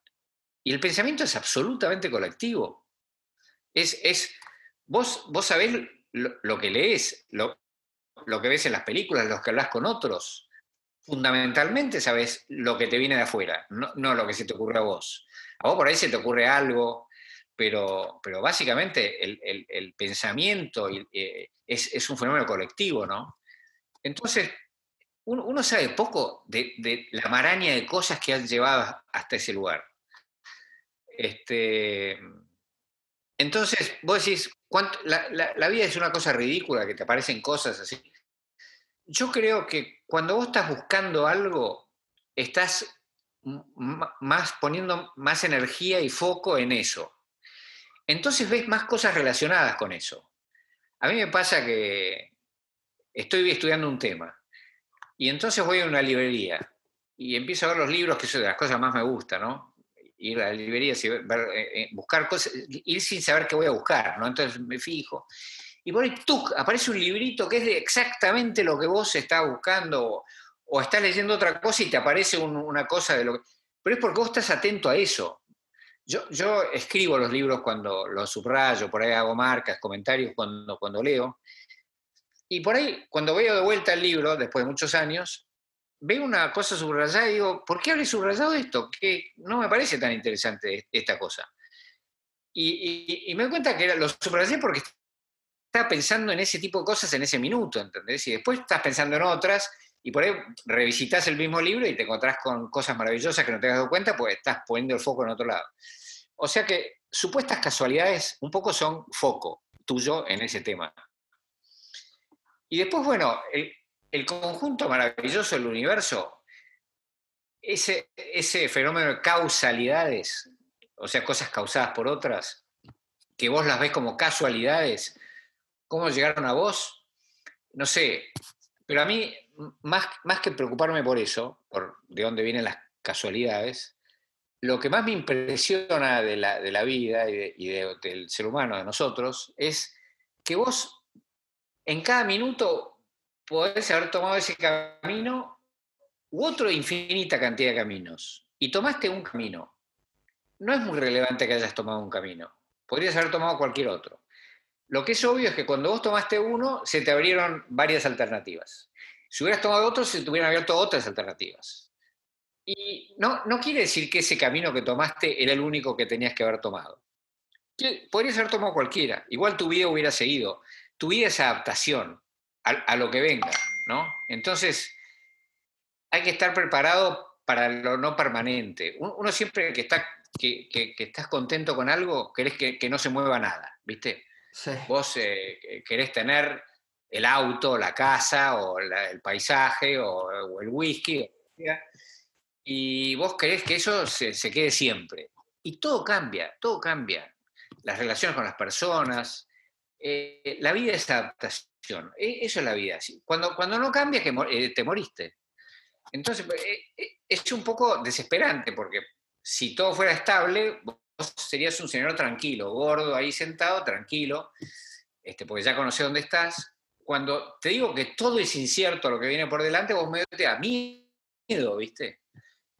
y 0.64 0.72
el 0.72 0.80
pensamiento 0.80 1.24
es 1.24 1.36
absolutamente 1.36 2.10
colectivo. 2.10 2.86
Es, 3.74 3.98
es, 4.02 4.34
vos, 4.86 5.26
vos 5.28 5.46
sabés 5.46 5.88
lo, 6.12 6.58
que 6.58 6.70
lees, 6.70 7.26
lo, 7.30 7.58
lo, 8.26 8.40
que 8.40 8.48
ves 8.48 8.66
en 8.66 8.72
las 8.72 8.84
películas, 8.84 9.26
lo 9.26 9.40
que 9.40 9.50
hablas 9.50 9.68
con 9.68 9.86
otros. 9.86 10.48
Fundamentalmente 11.00 12.00
sabes 12.00 12.44
lo 12.48 12.78
que 12.78 12.86
te 12.86 12.98
viene 12.98 13.16
de 13.16 13.22
afuera, 13.22 13.66
no, 13.70 13.92
no 13.96 14.14
lo 14.14 14.26
que 14.26 14.34
se 14.34 14.44
te 14.44 14.54
ocurre 14.54 14.78
a 14.78 14.82
vos. 14.82 15.26
A 15.58 15.68
vos 15.68 15.76
por 15.76 15.88
ahí 15.88 15.96
se 15.96 16.08
te 16.08 16.16
ocurre 16.16 16.46
algo, 16.46 17.08
pero, 17.56 18.20
pero 18.22 18.40
básicamente 18.40 19.22
el, 19.22 19.94
pensamiento 19.96 20.88
eh, 21.12 21.50
es, 21.66 22.10
un 22.10 22.18
fenómeno 22.18 22.46
colectivo, 22.46 23.06
¿no? 23.06 23.38
Entonces, 24.02 24.50
uno, 25.24 25.62
sabe 25.62 25.90
poco 25.90 26.42
de, 26.46 27.08
la 27.12 27.28
maraña 27.28 27.74
de 27.74 27.86
cosas 27.86 28.18
que 28.18 28.34
han 28.34 28.46
llevado 28.46 29.00
hasta 29.12 29.36
ese 29.36 29.52
lugar. 29.52 29.84
Este, 31.16 32.18
entonces, 33.38 33.94
vos 34.02 34.24
decís, 34.24 34.50
la, 35.04 35.28
la, 35.56 35.68
vida 35.68 35.84
es 35.84 35.96
una 35.96 36.12
cosa 36.12 36.32
ridícula, 36.32 36.86
que 36.86 36.94
te 36.94 37.02
aparecen 37.02 37.42
cosas 37.42 37.78
así. 37.80 38.02
Yo 39.06 39.30
creo 39.30 39.66
que 39.66 40.02
cuando 40.06 40.36
vos 40.36 40.46
estás 40.46 40.68
buscando 40.68 41.26
algo, 41.26 41.90
estás 42.34 42.98
más 43.42 44.54
poniendo 44.60 45.12
más 45.16 45.42
energía 45.44 46.00
y 46.00 46.08
foco 46.08 46.56
en 46.56 46.72
eso 46.72 47.12
entonces 48.06 48.48
ves 48.48 48.68
más 48.68 48.84
cosas 48.84 49.14
relacionadas 49.14 49.76
con 49.76 49.92
eso. 49.92 50.30
A 51.00 51.08
mí 51.08 51.14
me 51.14 51.28
pasa 51.28 51.64
que 51.64 52.32
estoy 53.12 53.50
estudiando 53.50 53.88
un 53.88 53.98
tema 53.98 54.36
y 55.16 55.28
entonces 55.28 55.64
voy 55.64 55.80
a 55.80 55.86
una 55.86 56.02
librería 56.02 56.60
y 57.16 57.36
empiezo 57.36 57.66
a 57.66 57.70
ver 57.70 57.78
los 57.78 57.90
libros, 57.90 58.18
que 58.18 58.26
son 58.26 58.40
de 58.40 58.48
las 58.48 58.56
cosas 58.56 58.80
más 58.80 58.94
me 58.94 59.02
gusta, 59.02 59.38
¿no? 59.38 59.71
Ir 60.24 60.40
a 60.40 60.46
la 60.46 60.52
librería, 60.52 60.94
eh, 60.94 61.70
eh, 61.74 61.88
buscar 61.92 62.28
cosas, 62.28 62.52
ir 62.68 63.00
sin 63.00 63.20
saber 63.20 63.48
qué 63.48 63.56
voy 63.56 63.66
a 63.66 63.70
buscar, 63.70 64.18
¿no? 64.18 64.28
Entonces 64.28 64.60
me 64.60 64.78
fijo. 64.78 65.26
Y 65.84 65.90
por 65.90 66.04
ahí 66.04 66.14
tú, 66.24 66.44
aparece 66.56 66.92
un 66.92 67.00
librito 67.00 67.48
que 67.48 67.56
es 67.56 67.64
de 67.64 67.76
exactamente 67.76 68.62
lo 68.62 68.78
que 68.78 68.86
vos 68.86 69.14
estás 69.16 69.48
buscando 69.48 70.24
o, 70.64 70.80
estás 70.80 71.02
leyendo 71.02 71.34
otra 71.34 71.60
cosa 71.60 71.82
y 71.82 71.90
te 71.90 71.96
aparece 71.96 72.38
una 72.38 72.86
cosa 72.86 73.16
de 73.16 73.24
lo 73.24 73.32
que... 73.34 73.40
Pero 73.82 73.96
es 73.96 74.00
porque 74.00 74.20
vos 74.20 74.28
estás 74.28 74.48
atento 74.50 74.88
a 74.88 74.96
eso. 74.96 75.42
Yo, 76.04 76.62
escribo 76.72 77.18
los 77.18 77.30
libros 77.30 77.62
cuando 77.62 78.06
los 78.06 78.30
subrayo, 78.30 78.90
por 78.90 79.02
ahí 79.02 79.12
hago 79.12 79.34
marcas, 79.34 79.78
comentarios 79.80 80.32
cuando, 80.34 80.78
cuando 80.78 81.02
leo. 81.02 81.40
Y 82.48 82.60
por 82.60 82.76
ahí, 82.76 83.04
cuando 83.08 83.34
veo 83.34 83.56
de 83.56 83.62
vuelta 83.62 83.92
el 83.92 84.02
libro, 84.02 84.36
después 84.36 84.64
de 84.64 84.70
muchos 84.70 84.94
años, 84.94 85.48
veo 86.04 86.24
una 86.24 86.52
cosa 86.52 86.76
subrayada 86.76 87.30
y 87.30 87.34
digo, 87.34 87.64
¿por 87.64 87.80
qué 87.80 87.92
habré 87.92 88.04
subrayado 88.04 88.52
esto? 88.54 88.90
Que 88.90 89.32
no 89.36 89.58
me 89.58 89.68
parece 89.68 89.98
tan 89.98 90.12
interesante 90.12 90.88
esta 90.90 91.18
cosa. 91.18 91.48
Y, 92.52 93.32
me 93.36 93.44
doy 93.44 93.50
cuenta 93.50 93.76
que 93.76 93.94
lo 93.94 94.08
subrayé 94.08 94.58
porque 94.58 94.82
estaba 95.66 95.88
pensando 95.88 96.32
en 96.32 96.40
ese 96.40 96.58
tipo 96.58 96.80
de 96.80 96.84
cosas 96.84 97.12
en 97.14 97.22
ese 97.22 97.38
minuto, 97.38 97.80
¿entendés? 97.80 98.26
Y 98.26 98.32
después 98.32 98.60
estás 98.60 98.82
pensando 98.82 99.16
en 99.16 99.22
otras 99.22 99.70
y 100.02 100.10
por 100.10 100.24
ahí 100.24 100.32
revisitas 100.66 101.28
el 101.28 101.36
mismo 101.36 101.60
libro 101.60 101.86
y 101.86 101.94
te 101.94 102.02
encontrás 102.02 102.36
con 102.42 102.68
cosas 102.68 102.96
maravillosas 102.96 103.44
que 103.44 103.52
no 103.52 103.60
te 103.60 103.68
has 103.68 103.76
dado 103.76 103.88
cuenta, 103.88 104.16
pues 104.16 104.36
estás 104.36 104.58
poniendo 104.66 104.94
el 104.94 105.00
foco 105.00 105.22
en 105.22 105.30
otro 105.30 105.46
lado. 105.46 105.64
O 106.34 106.48
sea 106.48 106.66
que 106.66 107.02
supuestas 107.08 107.60
casualidades 107.60 108.38
un 108.40 108.50
poco 108.50 108.72
son 108.72 109.06
foco 109.12 109.62
tuyo 109.86 110.26
en 110.28 110.42
ese 110.42 110.62
tema. 110.62 110.92
Y 112.68 112.78
después, 112.78 113.04
bueno, 113.04 113.40
conjunto 114.26 114.88
maravilloso 114.88 115.56
del 115.56 115.66
universo, 115.66 116.42
ese, 117.60 118.10
ese 118.16 118.68
fenómeno 118.68 119.14
de 119.14 119.20
causalidades, 119.20 120.50
o 120.96 121.08
sea, 121.08 121.24
cosas 121.24 121.48
causadas 121.48 121.92
por 121.94 122.08
otras, 122.08 122.66
que 123.36 123.48
vos 123.48 123.64
las 123.66 123.80
ves 123.80 123.90
como 123.90 124.16
casualidades, 124.16 125.18
¿cómo 125.88 126.10
llegaron 126.10 126.44
a 126.44 126.52
vos? 126.52 127.06
No 127.72 127.86
sé, 127.86 128.24
pero 128.86 129.02
a 129.02 129.04
mí, 129.04 129.34
más, 129.82 130.06
más 130.24 130.40
que 130.40 130.52
preocuparme 130.52 131.02
por 131.02 131.18
eso, 131.18 131.60
por 131.68 131.96
de 132.08 132.22
dónde 132.22 132.42
vienen 132.42 132.64
las 132.64 132.78
casualidades, 133.00 133.96
lo 134.60 134.78
que 134.78 134.88
más 134.88 135.04
me 135.04 135.12
impresiona 135.12 136.22
de 136.22 136.36
la, 136.36 136.60
de 136.60 136.70
la 136.70 136.84
vida 136.84 137.28
y, 137.28 137.68
del 137.68 138.30
ser 138.30 138.46
humano, 138.46 138.76
de 138.76 138.84
nosotros, 138.84 139.52
es 139.56 139.92
que 140.44 140.54
vos 140.54 141.02
en 141.84 142.00
cada 142.00 142.22
minuto 142.22 142.91
podés 143.52 143.88
haber 143.90 144.10
tomado 144.10 144.34
ese 144.34 144.56
camino 144.56 145.60
u 146.30 146.44
otro 146.44 146.70
infinita 146.70 147.38
cantidad 147.38 147.70
de 147.70 147.76
caminos. 147.76 148.48
Y 148.58 148.70
tomaste 148.70 149.08
un 149.08 149.22
camino. 149.22 149.76
No 150.58 150.72
es 150.72 150.80
muy 150.80 150.98
relevante 150.98 151.46
que 151.46 151.54
hayas 151.54 151.74
tomado 151.74 152.00
un 152.00 152.10
camino. 152.10 152.52
Podrías 152.86 153.14
haber 153.16 153.30
tomado 153.30 153.58
cualquier 153.58 153.88
otro. 153.88 154.22
Lo 154.88 155.04
que 155.04 155.12
es 155.12 155.24
obvio 155.24 155.48
es 155.48 155.54
que 155.54 155.66
cuando 155.66 155.90
vos 155.90 156.02
tomaste 156.02 156.38
uno, 156.38 156.82
se 156.84 157.02
te 157.02 157.10
abrieron 157.10 157.64
varias 157.68 158.06
alternativas. 158.06 158.90
Si 159.28 159.44
hubieras 159.44 159.62
tomado 159.62 159.86
otro, 159.86 160.04
se 160.04 160.22
te 160.22 160.30
hubieran 160.30 160.48
abierto 160.48 160.76
otras 160.76 161.06
alternativas. 161.06 161.92
Y 162.64 163.14
no, 163.18 163.44
no 163.46 163.60
quiere 163.60 163.80
decir 163.80 164.08
que 164.10 164.20
ese 164.20 164.36
camino 164.36 164.72
que 164.72 164.82
tomaste 164.82 165.42
era 165.42 165.52
el 165.52 165.60
único 165.60 165.96
que 165.96 166.06
tenías 166.06 166.34
que 166.34 166.42
haber 166.42 166.60
tomado. 166.60 167.02
Podrías 168.10 168.36
haber 168.38 168.50
tomado 168.50 168.74
cualquiera. 168.74 169.24
Igual 169.28 169.56
tu 169.56 169.68
vida 169.68 169.88
hubiera 169.88 170.10
seguido 170.10 170.62
tu 171.02 171.08
vida 171.08 171.26
es 171.26 171.40
adaptación 171.40 172.22
a, 172.64 172.96
lo 172.96 173.10
que 173.10 173.20
venga, 173.20 173.50
¿no? 173.86 174.12
Entonces, 174.28 174.94
hay 176.10 176.22
que 176.22 176.30
estar 176.30 176.54
preparado 176.54 177.38
para 177.44 177.68
lo 177.68 177.96
no 177.96 178.14
permanente. 178.14 178.96
Uno, 178.98 179.32
siempre 179.32 179.72
que, 179.72 179.82
está, 179.82 180.06
que, 180.38 180.68
estás 180.98 181.28
contento 181.28 181.74
con 181.74 181.88
algo, 181.88 182.32
querés 182.32 182.54
que, 182.54 182.88
no 182.88 182.98
se 182.98 183.08
mueva 183.08 183.38
nada, 183.38 183.78
¿viste? 183.84 184.26
Vos 184.86 185.16
eh, 185.16 185.82
querés 185.86 186.12
tener 186.12 186.62
el 187.10 187.24
auto, 187.24 187.76
la 187.76 187.94
casa, 187.94 188.56
o 188.56 188.78
el 188.78 189.20
paisaje, 189.20 189.98
o, 189.98 190.60
el 190.60 190.68
whisky, 190.68 191.28
y 192.64 193.14
vos 193.16 193.36
querés 193.36 193.62
que 193.64 193.76
eso 193.76 194.06
se, 194.06 194.32
se 194.32 194.50
quede 194.50 194.70
siempre. 194.70 195.30
Y 195.62 195.78
todo 195.78 196.04
cambia, 196.04 196.56
todo 196.60 196.80
cambia. 196.80 197.34
Las 197.82 197.98
relaciones 197.98 198.34
con 198.34 198.44
las 198.44 198.54
personas, 198.54 199.48
eh, 199.98 200.58
la 200.60 200.72
vida 200.72 200.92
es 200.92 201.08
adaptación, 201.10 201.71
e, 202.16 202.44
eso 202.44 202.60
es 202.60 202.64
la 202.64 202.74
vida. 202.74 202.98
Cuando, 203.24 203.54
cuando 203.54 203.78
no 203.78 203.90
cambias, 203.90 204.24
eh, 204.50 204.72
te 204.74 204.84
moriste. 204.84 205.36
Entonces, 206.12 206.46
eh, 206.96 207.18
es 207.28 207.52
un 207.52 207.62
poco 207.62 208.02
desesperante, 208.02 208.72
porque 208.72 209.00
si 209.42 209.74
todo 209.74 209.94
fuera 209.94 210.12
estable, 210.12 210.80
vos 210.82 210.98
serías 211.36 211.78
un 211.80 211.88
señor 211.88 212.14
tranquilo, 212.14 212.72
gordo, 212.72 213.14
ahí 213.14 213.32
sentado, 213.32 213.82
tranquilo, 213.84 214.50
este, 215.22 215.46
porque 215.46 215.64
ya 215.64 215.76
conoces 215.76 216.04
dónde 216.04 216.20
estás. 216.20 216.74
Cuando 217.04 217.56
te 217.60 217.70
digo 217.70 217.94
que 217.94 218.14
todo 218.16 218.38
es 218.38 218.54
incierto 218.56 219.10
lo 219.10 219.18
que 219.18 219.28
viene 219.28 219.46
por 219.46 219.62
delante, 219.62 219.94
vos 219.94 220.10
medio 220.10 220.26
te 220.26 220.44
da 220.44 220.58
miedo, 220.58 221.76
¿viste? 221.76 222.20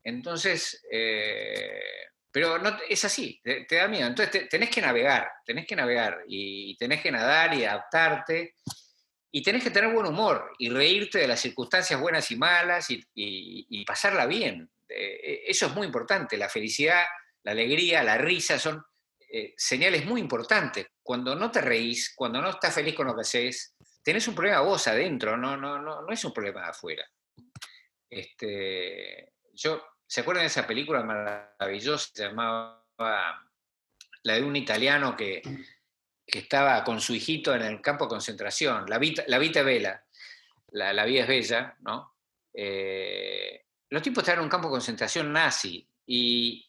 Entonces, 0.05 0.81
pero 2.33 2.59
no, 2.59 2.79
es 2.89 3.05
así, 3.05 3.39
te, 3.45 3.67
da 3.77 3.87
miedo. 3.87 4.07
Entonces 4.07 4.49
tenés 4.49 4.71
que 4.71 4.81
navegar, 4.81 5.31
tenés 5.45 5.67
que 5.67 5.77
navegar 5.77 6.25
y 6.27 6.75
tenés 6.79 7.03
que 7.03 7.13
nadar 7.13 7.55
y 7.55 7.65
adaptarte 7.65 8.57
y 9.33 9.43
tenés 9.43 9.65
que 9.65 9.71
tener 9.71 9.93
buen 9.93 10.07
humor 10.07 10.53
y 10.59 10.71
reírte 10.71 11.19
de 11.19 11.27
las 11.27 11.41
circunstancias 11.41 11.99
buenas 11.99 12.31
y 12.31 12.37
malas 12.37 12.87
y, 12.91 13.85
pasarla 13.85 14.27
bien. 14.27 14.71
Eh, 14.89 15.45
eso 15.47 15.67
es 15.67 15.75
muy 15.75 15.87
importante. 15.87 16.37
La 16.37 16.49
felicidad, 16.49 17.05
la 17.43 17.53
alegría, 17.53 18.03
la 18.03 18.19
risa 18.19 18.59
son 18.59 18.85
eh, 19.29 19.55
señales 19.57 20.05
muy 20.05 20.21
importantes. 20.21 20.87
Cuando 21.03 21.35
no 21.35 21.51
te 21.51 21.63
reís, 21.63 22.15
cuando 22.15 22.41
no 22.41 22.51
estás 22.51 22.75
feliz 22.75 22.95
con 22.95 23.07
lo 23.07 23.15
que 23.15 23.23
haces, 23.23 23.75
tenés 24.05 24.29
un 24.29 24.35
problema 24.35 24.61
vos 24.61 24.87
adentro, 24.87 25.37
no, 25.37 25.57
no, 25.57 25.81
no, 25.81 26.03
no 26.03 26.13
es 26.13 26.25
un 26.25 26.33
problema 26.33 26.61
de 26.63 26.69
afuera. 26.69 27.05
Este, 28.09 29.33
yo 29.55 29.83
¿Se 30.13 30.21
acuerdan 30.21 30.43
de 30.43 30.49
esa 30.49 30.67
película 30.67 31.03
maravillosa? 31.03 32.11
Se 32.13 32.25
llamaba 32.25 32.85
la 34.25 34.35
de 34.35 34.43
un 34.43 34.55
italiano 34.57 35.17
que, 35.17 35.41
estaba 36.41 36.83
con 36.85 37.01
su 37.01 37.15
hijito 37.15 37.55
en 37.55 37.63
el 37.63 37.81
campo 37.81 38.05
de 38.05 38.11
concentración, 38.11 38.85
La 38.89 38.99
Vita, 38.99 39.25
la 39.27 39.39
Vita 39.39 39.63
Vela, 39.63 40.05
la, 40.73 40.93
la, 40.93 41.05
vida 41.05 41.23
es 41.23 41.29
bella, 41.29 41.77
¿no? 41.81 42.17
Eh, 42.53 43.67
los 43.91 44.03
tipos 44.03 44.23
estaban 44.23 44.41
en 44.41 44.45
un 44.45 44.51
campo 44.51 44.69
de 44.69 44.73
concentración 44.73 45.33
nazi 45.33 45.87
y 46.07 46.67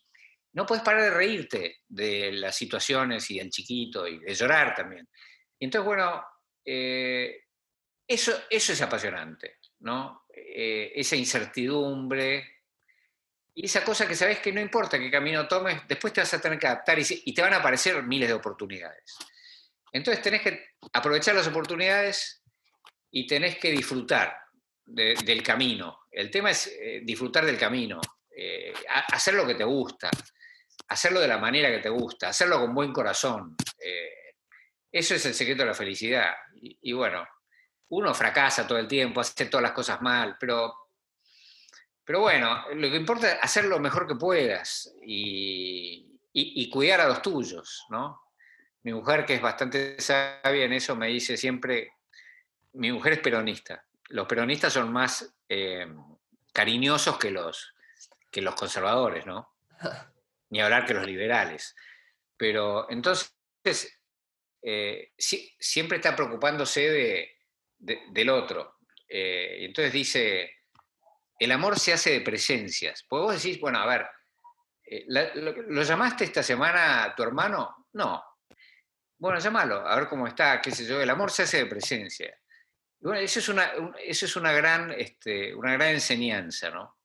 no 0.54 0.66
puedes 0.66 0.84
parar 0.84 1.04
de 1.04 1.10
reírte 1.12 1.78
de 1.88 2.32
las 2.34 2.56
situaciones 2.56 3.30
y 3.32 3.40
del 3.40 3.50
chiquito 3.50 4.08
y 4.08 4.20
de 4.20 4.34
llorar 4.34 4.76
también. 4.76 5.08
Y 5.58 5.66
entonces, 5.66 5.86
bueno, 5.86 6.24
eh, 6.66 7.44
eso, 8.06 8.34
eso 8.50 8.74
es 8.74 8.82
apasionante, 8.82 9.60
¿no? 9.80 10.26
Eh, 10.36 10.92
esa 10.96 11.16
incertidumbre, 11.16 12.54
y 13.56 13.66
esa 13.66 13.84
cosa 13.84 14.08
que 14.08 14.16
sabes 14.16 14.40
que 14.40 14.52
no 14.52 14.60
importa 14.60 14.98
qué 14.98 15.12
camino 15.12 15.48
tomes, 15.48 15.82
después 15.88 16.12
te 16.12 16.22
vas 16.22 16.34
a 16.34 16.42
tener 16.42 16.58
que 16.58 16.68
adaptar 16.68 16.98
y, 17.00 17.34
te 17.34 17.42
van 17.42 17.54
a 17.54 17.58
aparecer 17.58 18.02
miles 18.04 18.28
de 18.28 18.34
oportunidades. 18.34 19.16
Entonces 19.94 20.22
tenés 20.22 20.42
que 20.42 20.72
aprovechar 20.92 21.36
las 21.36 21.48
oportunidades 21.48 22.44
y 23.12 23.26
tenés 23.26 23.58
que 23.58 23.72
disfrutar 23.72 24.36
del 24.86 25.42
camino. 25.42 26.02
El 26.12 26.30
tema 26.30 26.52
es 26.52 26.68
eh, 26.68 27.02
disfrutar 27.04 27.46
del 27.46 27.58
camino, 27.58 28.02
eh, 28.36 28.74
hacer 29.14 29.36
lo 29.36 29.48
que 29.48 29.56
te 29.56 29.64
gusta, 29.64 30.10
hacerlo 30.90 31.22
de 31.22 31.28
la 31.28 31.38
manera 31.38 31.70
que 31.70 31.80
te 31.80 31.90
gusta, 31.90 32.30
hacerlo 32.30 32.60
con 32.60 32.76
buen 32.76 32.92
corazón. 32.92 33.56
Eh, 33.80 34.36
eso 34.92 35.16
es 35.16 35.26
el 35.26 35.34
secreto 35.34 35.62
de 35.62 35.70
la 35.70 35.74
felicidad. 35.74 36.36
y 36.54 36.92
bueno, 36.92 37.26
uno 37.90 38.14
fracasa 38.14 38.68
todo 38.68 38.78
el 38.78 38.88
tiempo, 38.88 39.22
hace 39.22 39.46
todas 39.46 39.64
las 39.64 39.72
cosas 39.72 40.02
mal, 40.02 40.36
pero 40.40 40.84
pero 42.06 42.20
bueno, 42.20 42.66
lo 42.74 42.90
que 42.90 42.98
importa 42.98 43.32
es 43.32 43.40
hacer 43.42 43.66
lo 43.66 43.80
mejor 43.80 44.08
que 44.08 44.16
puedas 44.16 44.94
y, 45.02 46.10
cuidar 46.70 47.02
a 47.02 47.08
los 47.08 47.22
tuyos, 47.22 47.86
¿no? 47.90 48.23
Mi 48.84 48.94
mujer, 48.94 49.26
que 49.26 49.36
es 49.36 49.42
bastante 49.42 50.00
sabia 50.00 50.66
en 50.66 50.74
eso, 50.74 50.96
me 50.96 51.08
dice 51.08 51.38
siempre, 51.38 51.94
mi 52.74 52.92
mujer 52.92 53.14
es 53.14 53.20
peronista. 53.20 53.86
Los 54.10 54.28
peronistas 54.28 54.74
son 54.74 54.92
más 54.92 55.34
eh, 55.50 55.88
cariñosos 56.52 57.18
que 57.18 57.32
los, 57.32 57.74
que 58.30 58.42
los 58.42 58.56
conservadores, 58.56 59.26
¿no? 59.26 59.56
Ni 60.50 60.62
hablar 60.62 60.86
que 60.86 60.94
los 60.94 61.06
liberales. 61.06 61.76
Pero 62.38 62.90
entonces, 62.90 63.34
eh, 64.62 65.14
siempre 65.18 65.98
está 65.98 66.16
preocupándose 66.16 67.30
del 67.80 68.30
otro. 68.30 68.78
Eh, 69.08 69.58
y 69.62 69.66
entonces 69.66 69.94
dice, 69.94 70.52
el 71.40 71.52
amor 71.52 71.80
se 71.80 71.94
hace 71.94 72.12
de 72.12 72.22
presencias. 72.22 73.06
Pues 73.08 73.22
vos 73.22 73.36
decís, 73.36 73.60
bueno, 73.60 73.80
a 73.80 73.86
ver, 73.86 74.08
eh, 74.86 75.06
lo, 75.08 75.84
llamaste 75.84 76.24
esta 76.24 76.44
semana 76.44 77.04
a 77.04 77.16
tu 77.16 77.24
hermano? 77.24 77.88
No. 77.94 78.24
Bueno, 79.18 79.40
llámalo, 79.40 79.88
a 79.88 79.96
ver 79.96 80.08
cómo 80.08 80.28
está, 80.28 80.62
qué 80.62 80.72
sé 80.72 80.86
yo. 80.86 81.02
El 81.02 81.10
amor 81.10 81.32
se 81.32 81.44
hace 81.44 81.58
de 81.58 81.66
presencia. 81.66 82.38
bueno, 83.00 83.20
eso 83.20 83.40
es 83.40 83.50
una, 83.50 83.72
eso 84.04 84.26
es 84.26 84.36
una, 84.36 84.52
gran, 84.52 84.92
este, 84.92 85.54
una 85.56 85.74
gran 85.74 85.90
enseñanza, 85.90 86.70
¿no? 86.70 86.98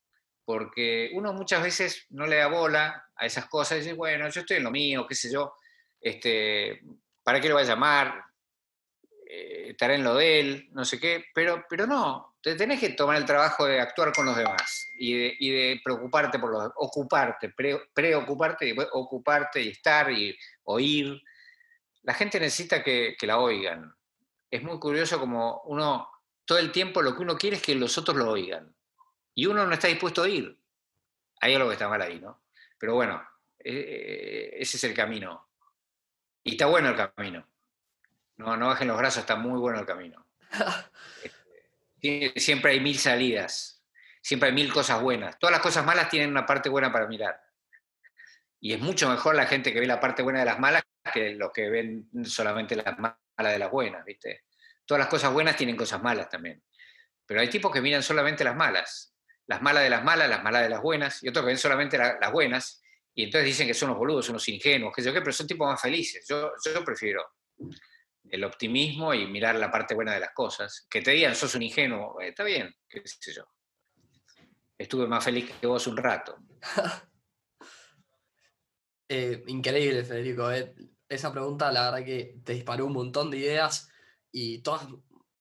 Porque 0.44 1.10
uno 1.14 1.32
muchas 1.32 1.62
veces 1.62 2.06
no 2.10 2.26
le 2.26 2.36
da 2.36 2.46
bola 2.48 3.10
a 3.14 3.26
esas 3.26 3.46
cosas 3.46 3.78
y 3.78 3.80
dice, 3.80 3.92
bueno, 3.92 4.28
yo 4.28 4.40
estoy 4.40 4.56
en 4.56 4.64
lo 4.64 4.70
mío, 4.70 5.06
qué 5.06 5.14
sé 5.14 5.30
yo, 5.30 5.54
este, 6.00 6.82
¿para 7.22 7.40
qué 7.40 7.48
lo 7.48 7.56
va 7.56 7.60
a 7.60 7.64
llamar? 7.64 8.24
Eh, 9.30 9.76
en 9.78 10.04
lo 10.04 10.14
de 10.14 10.40
él, 10.40 10.68
no 10.72 10.84
sé 10.86 10.98
qué, 10.98 11.26
pero, 11.34 11.66
pero 11.68 11.86
no, 11.86 12.36
te 12.42 12.54
tenés 12.54 12.80
que 12.80 12.90
tomar 12.90 13.16
el 13.16 13.26
trabajo 13.26 13.66
de 13.66 13.80
actuar 13.80 14.12
con 14.12 14.24
los 14.24 14.36
demás 14.36 14.90
y 14.96 15.12
de, 15.50 15.80
preocuparte 15.84 16.38
por 16.38 16.50
los 16.50 16.72
ocuparte, 16.76 17.52
preocuparte 17.92 18.68
y 18.68 18.76
ocuparte 18.92 19.62
y 19.62 19.68
estar 19.68 20.10
y 20.10 20.36
oír. 20.64 21.22
La 22.08 22.14
gente 22.14 22.40
necesita 22.40 22.82
que, 22.82 23.18
la 23.20 23.38
oigan. 23.38 23.94
Es 24.50 24.62
muy 24.62 24.78
curioso 24.78 25.20
como 25.20 25.60
uno, 25.66 26.08
todo 26.46 26.56
el 26.56 26.72
tiempo 26.72 27.02
lo 27.02 27.14
que 27.14 27.20
uno 27.20 27.36
quiere 27.36 27.56
es 27.56 27.62
que 27.62 27.74
los 27.74 27.98
otros 27.98 28.16
lo 28.16 28.30
oigan. 28.30 28.74
Y 29.34 29.44
uno 29.44 29.66
no 29.66 29.74
está 29.74 29.88
dispuesto 29.88 30.22
a 30.22 30.28
ir. 30.30 30.58
Hay 31.42 31.54
algo 31.54 31.68
que 31.68 31.74
está 31.74 31.86
mal 31.86 32.00
ahí, 32.00 32.18
¿no? 32.18 32.44
Pero 32.78 32.94
bueno, 32.94 33.22
eh, 33.58 34.56
ese 34.58 34.78
es 34.78 34.84
el 34.84 34.94
camino. 34.94 35.50
Y 36.42 36.52
está 36.52 36.64
bueno 36.64 36.88
el 36.88 36.96
camino. 36.96 37.46
No, 38.38 38.56
no 38.56 38.68
bajen 38.68 38.88
los 38.88 38.96
brazos, 38.96 39.20
está 39.20 39.36
muy 39.36 39.60
bueno 39.60 39.78
el 39.78 39.86
camino. 39.86 40.26
Este, 42.00 42.40
siempre 42.40 42.70
hay 42.70 42.80
mil 42.80 42.96
salidas, 42.96 43.84
siempre 44.22 44.48
hay 44.48 44.54
mil 44.54 44.72
cosas 44.72 45.02
buenas. 45.02 45.36
Todas 45.38 45.50
las 45.50 45.60
cosas 45.60 45.84
malas 45.84 46.08
tienen 46.08 46.30
una 46.30 46.46
parte 46.46 46.70
buena 46.70 46.90
para 46.90 47.08
mirar. 47.08 47.38
Y 48.60 48.72
es 48.72 48.80
mucho 48.80 49.10
mejor 49.10 49.34
la 49.34 49.46
gente 49.46 49.74
que 49.74 49.80
ve 49.80 49.86
la 49.86 50.00
parte 50.00 50.22
buena 50.22 50.38
de 50.38 50.44
las 50.44 50.60
malas 50.60 50.84
que 51.12 51.34
los 51.34 51.52
que 51.52 51.68
ven 51.68 52.08
solamente 52.24 52.76
las 52.76 52.98
malas 52.98 53.18
de 53.52 53.58
las 53.58 53.70
buenas, 53.70 54.04
¿viste? 54.04 54.44
Todas 54.84 55.00
las 55.00 55.08
cosas 55.08 55.32
buenas 55.32 55.56
tienen 55.56 55.76
cosas 55.76 56.02
malas 56.02 56.28
también. 56.28 56.62
Pero 57.26 57.40
hay 57.40 57.48
tipos 57.48 57.70
que 57.72 57.80
miran 57.80 58.02
solamente 58.02 58.44
las 58.44 58.56
malas. 58.56 59.14
Las 59.46 59.62
malas 59.62 59.82
de 59.82 59.90
las 59.90 60.04
malas, 60.04 60.28
las 60.28 60.42
malas 60.42 60.62
de 60.62 60.68
las 60.68 60.82
buenas, 60.82 61.22
y 61.22 61.28
otros 61.28 61.44
que 61.44 61.48
ven 61.48 61.58
solamente 61.58 61.98
las 61.98 62.32
buenas, 62.32 62.82
y 63.14 63.24
entonces 63.24 63.46
dicen 63.46 63.66
que 63.66 63.74
son 63.74 63.90
unos 63.90 63.98
boludos, 63.98 64.28
unos 64.28 64.48
ingenuos, 64.48 64.94
que 64.94 65.02
yo 65.02 65.12
qué, 65.12 65.20
pero 65.20 65.32
son 65.32 65.46
tipos 65.46 65.66
más 65.66 65.80
felices. 65.80 66.24
Yo, 66.28 66.52
yo 66.64 66.84
prefiero 66.84 67.24
el 68.30 68.44
optimismo 68.44 69.14
y 69.14 69.26
mirar 69.26 69.56
la 69.56 69.70
parte 69.70 69.94
buena 69.94 70.14
de 70.14 70.20
las 70.20 70.32
cosas. 70.32 70.86
Que 70.88 71.02
te 71.02 71.12
digan, 71.12 71.34
sos 71.34 71.54
un 71.54 71.62
ingenuo, 71.62 72.20
eh, 72.20 72.28
está 72.28 72.44
bien, 72.44 72.74
qué 72.88 73.02
sé 73.04 73.32
yo. 73.32 73.44
Estuve 74.76 75.06
más 75.06 75.24
feliz 75.24 75.50
que 75.60 75.66
vos 75.66 75.86
un 75.86 75.96
rato. 75.96 76.36
Eh, 79.10 79.42
increíble, 79.46 80.04
Federico. 80.04 80.52
Eh. 80.52 80.74
Esa 81.08 81.32
pregunta, 81.32 81.72
la 81.72 81.90
verdad 81.90 82.04
que 82.04 82.38
te 82.44 82.52
disparó 82.52 82.86
un 82.86 82.92
montón 82.92 83.30
de 83.30 83.38
ideas 83.38 83.90
y 84.30 84.58
todas 84.58 84.86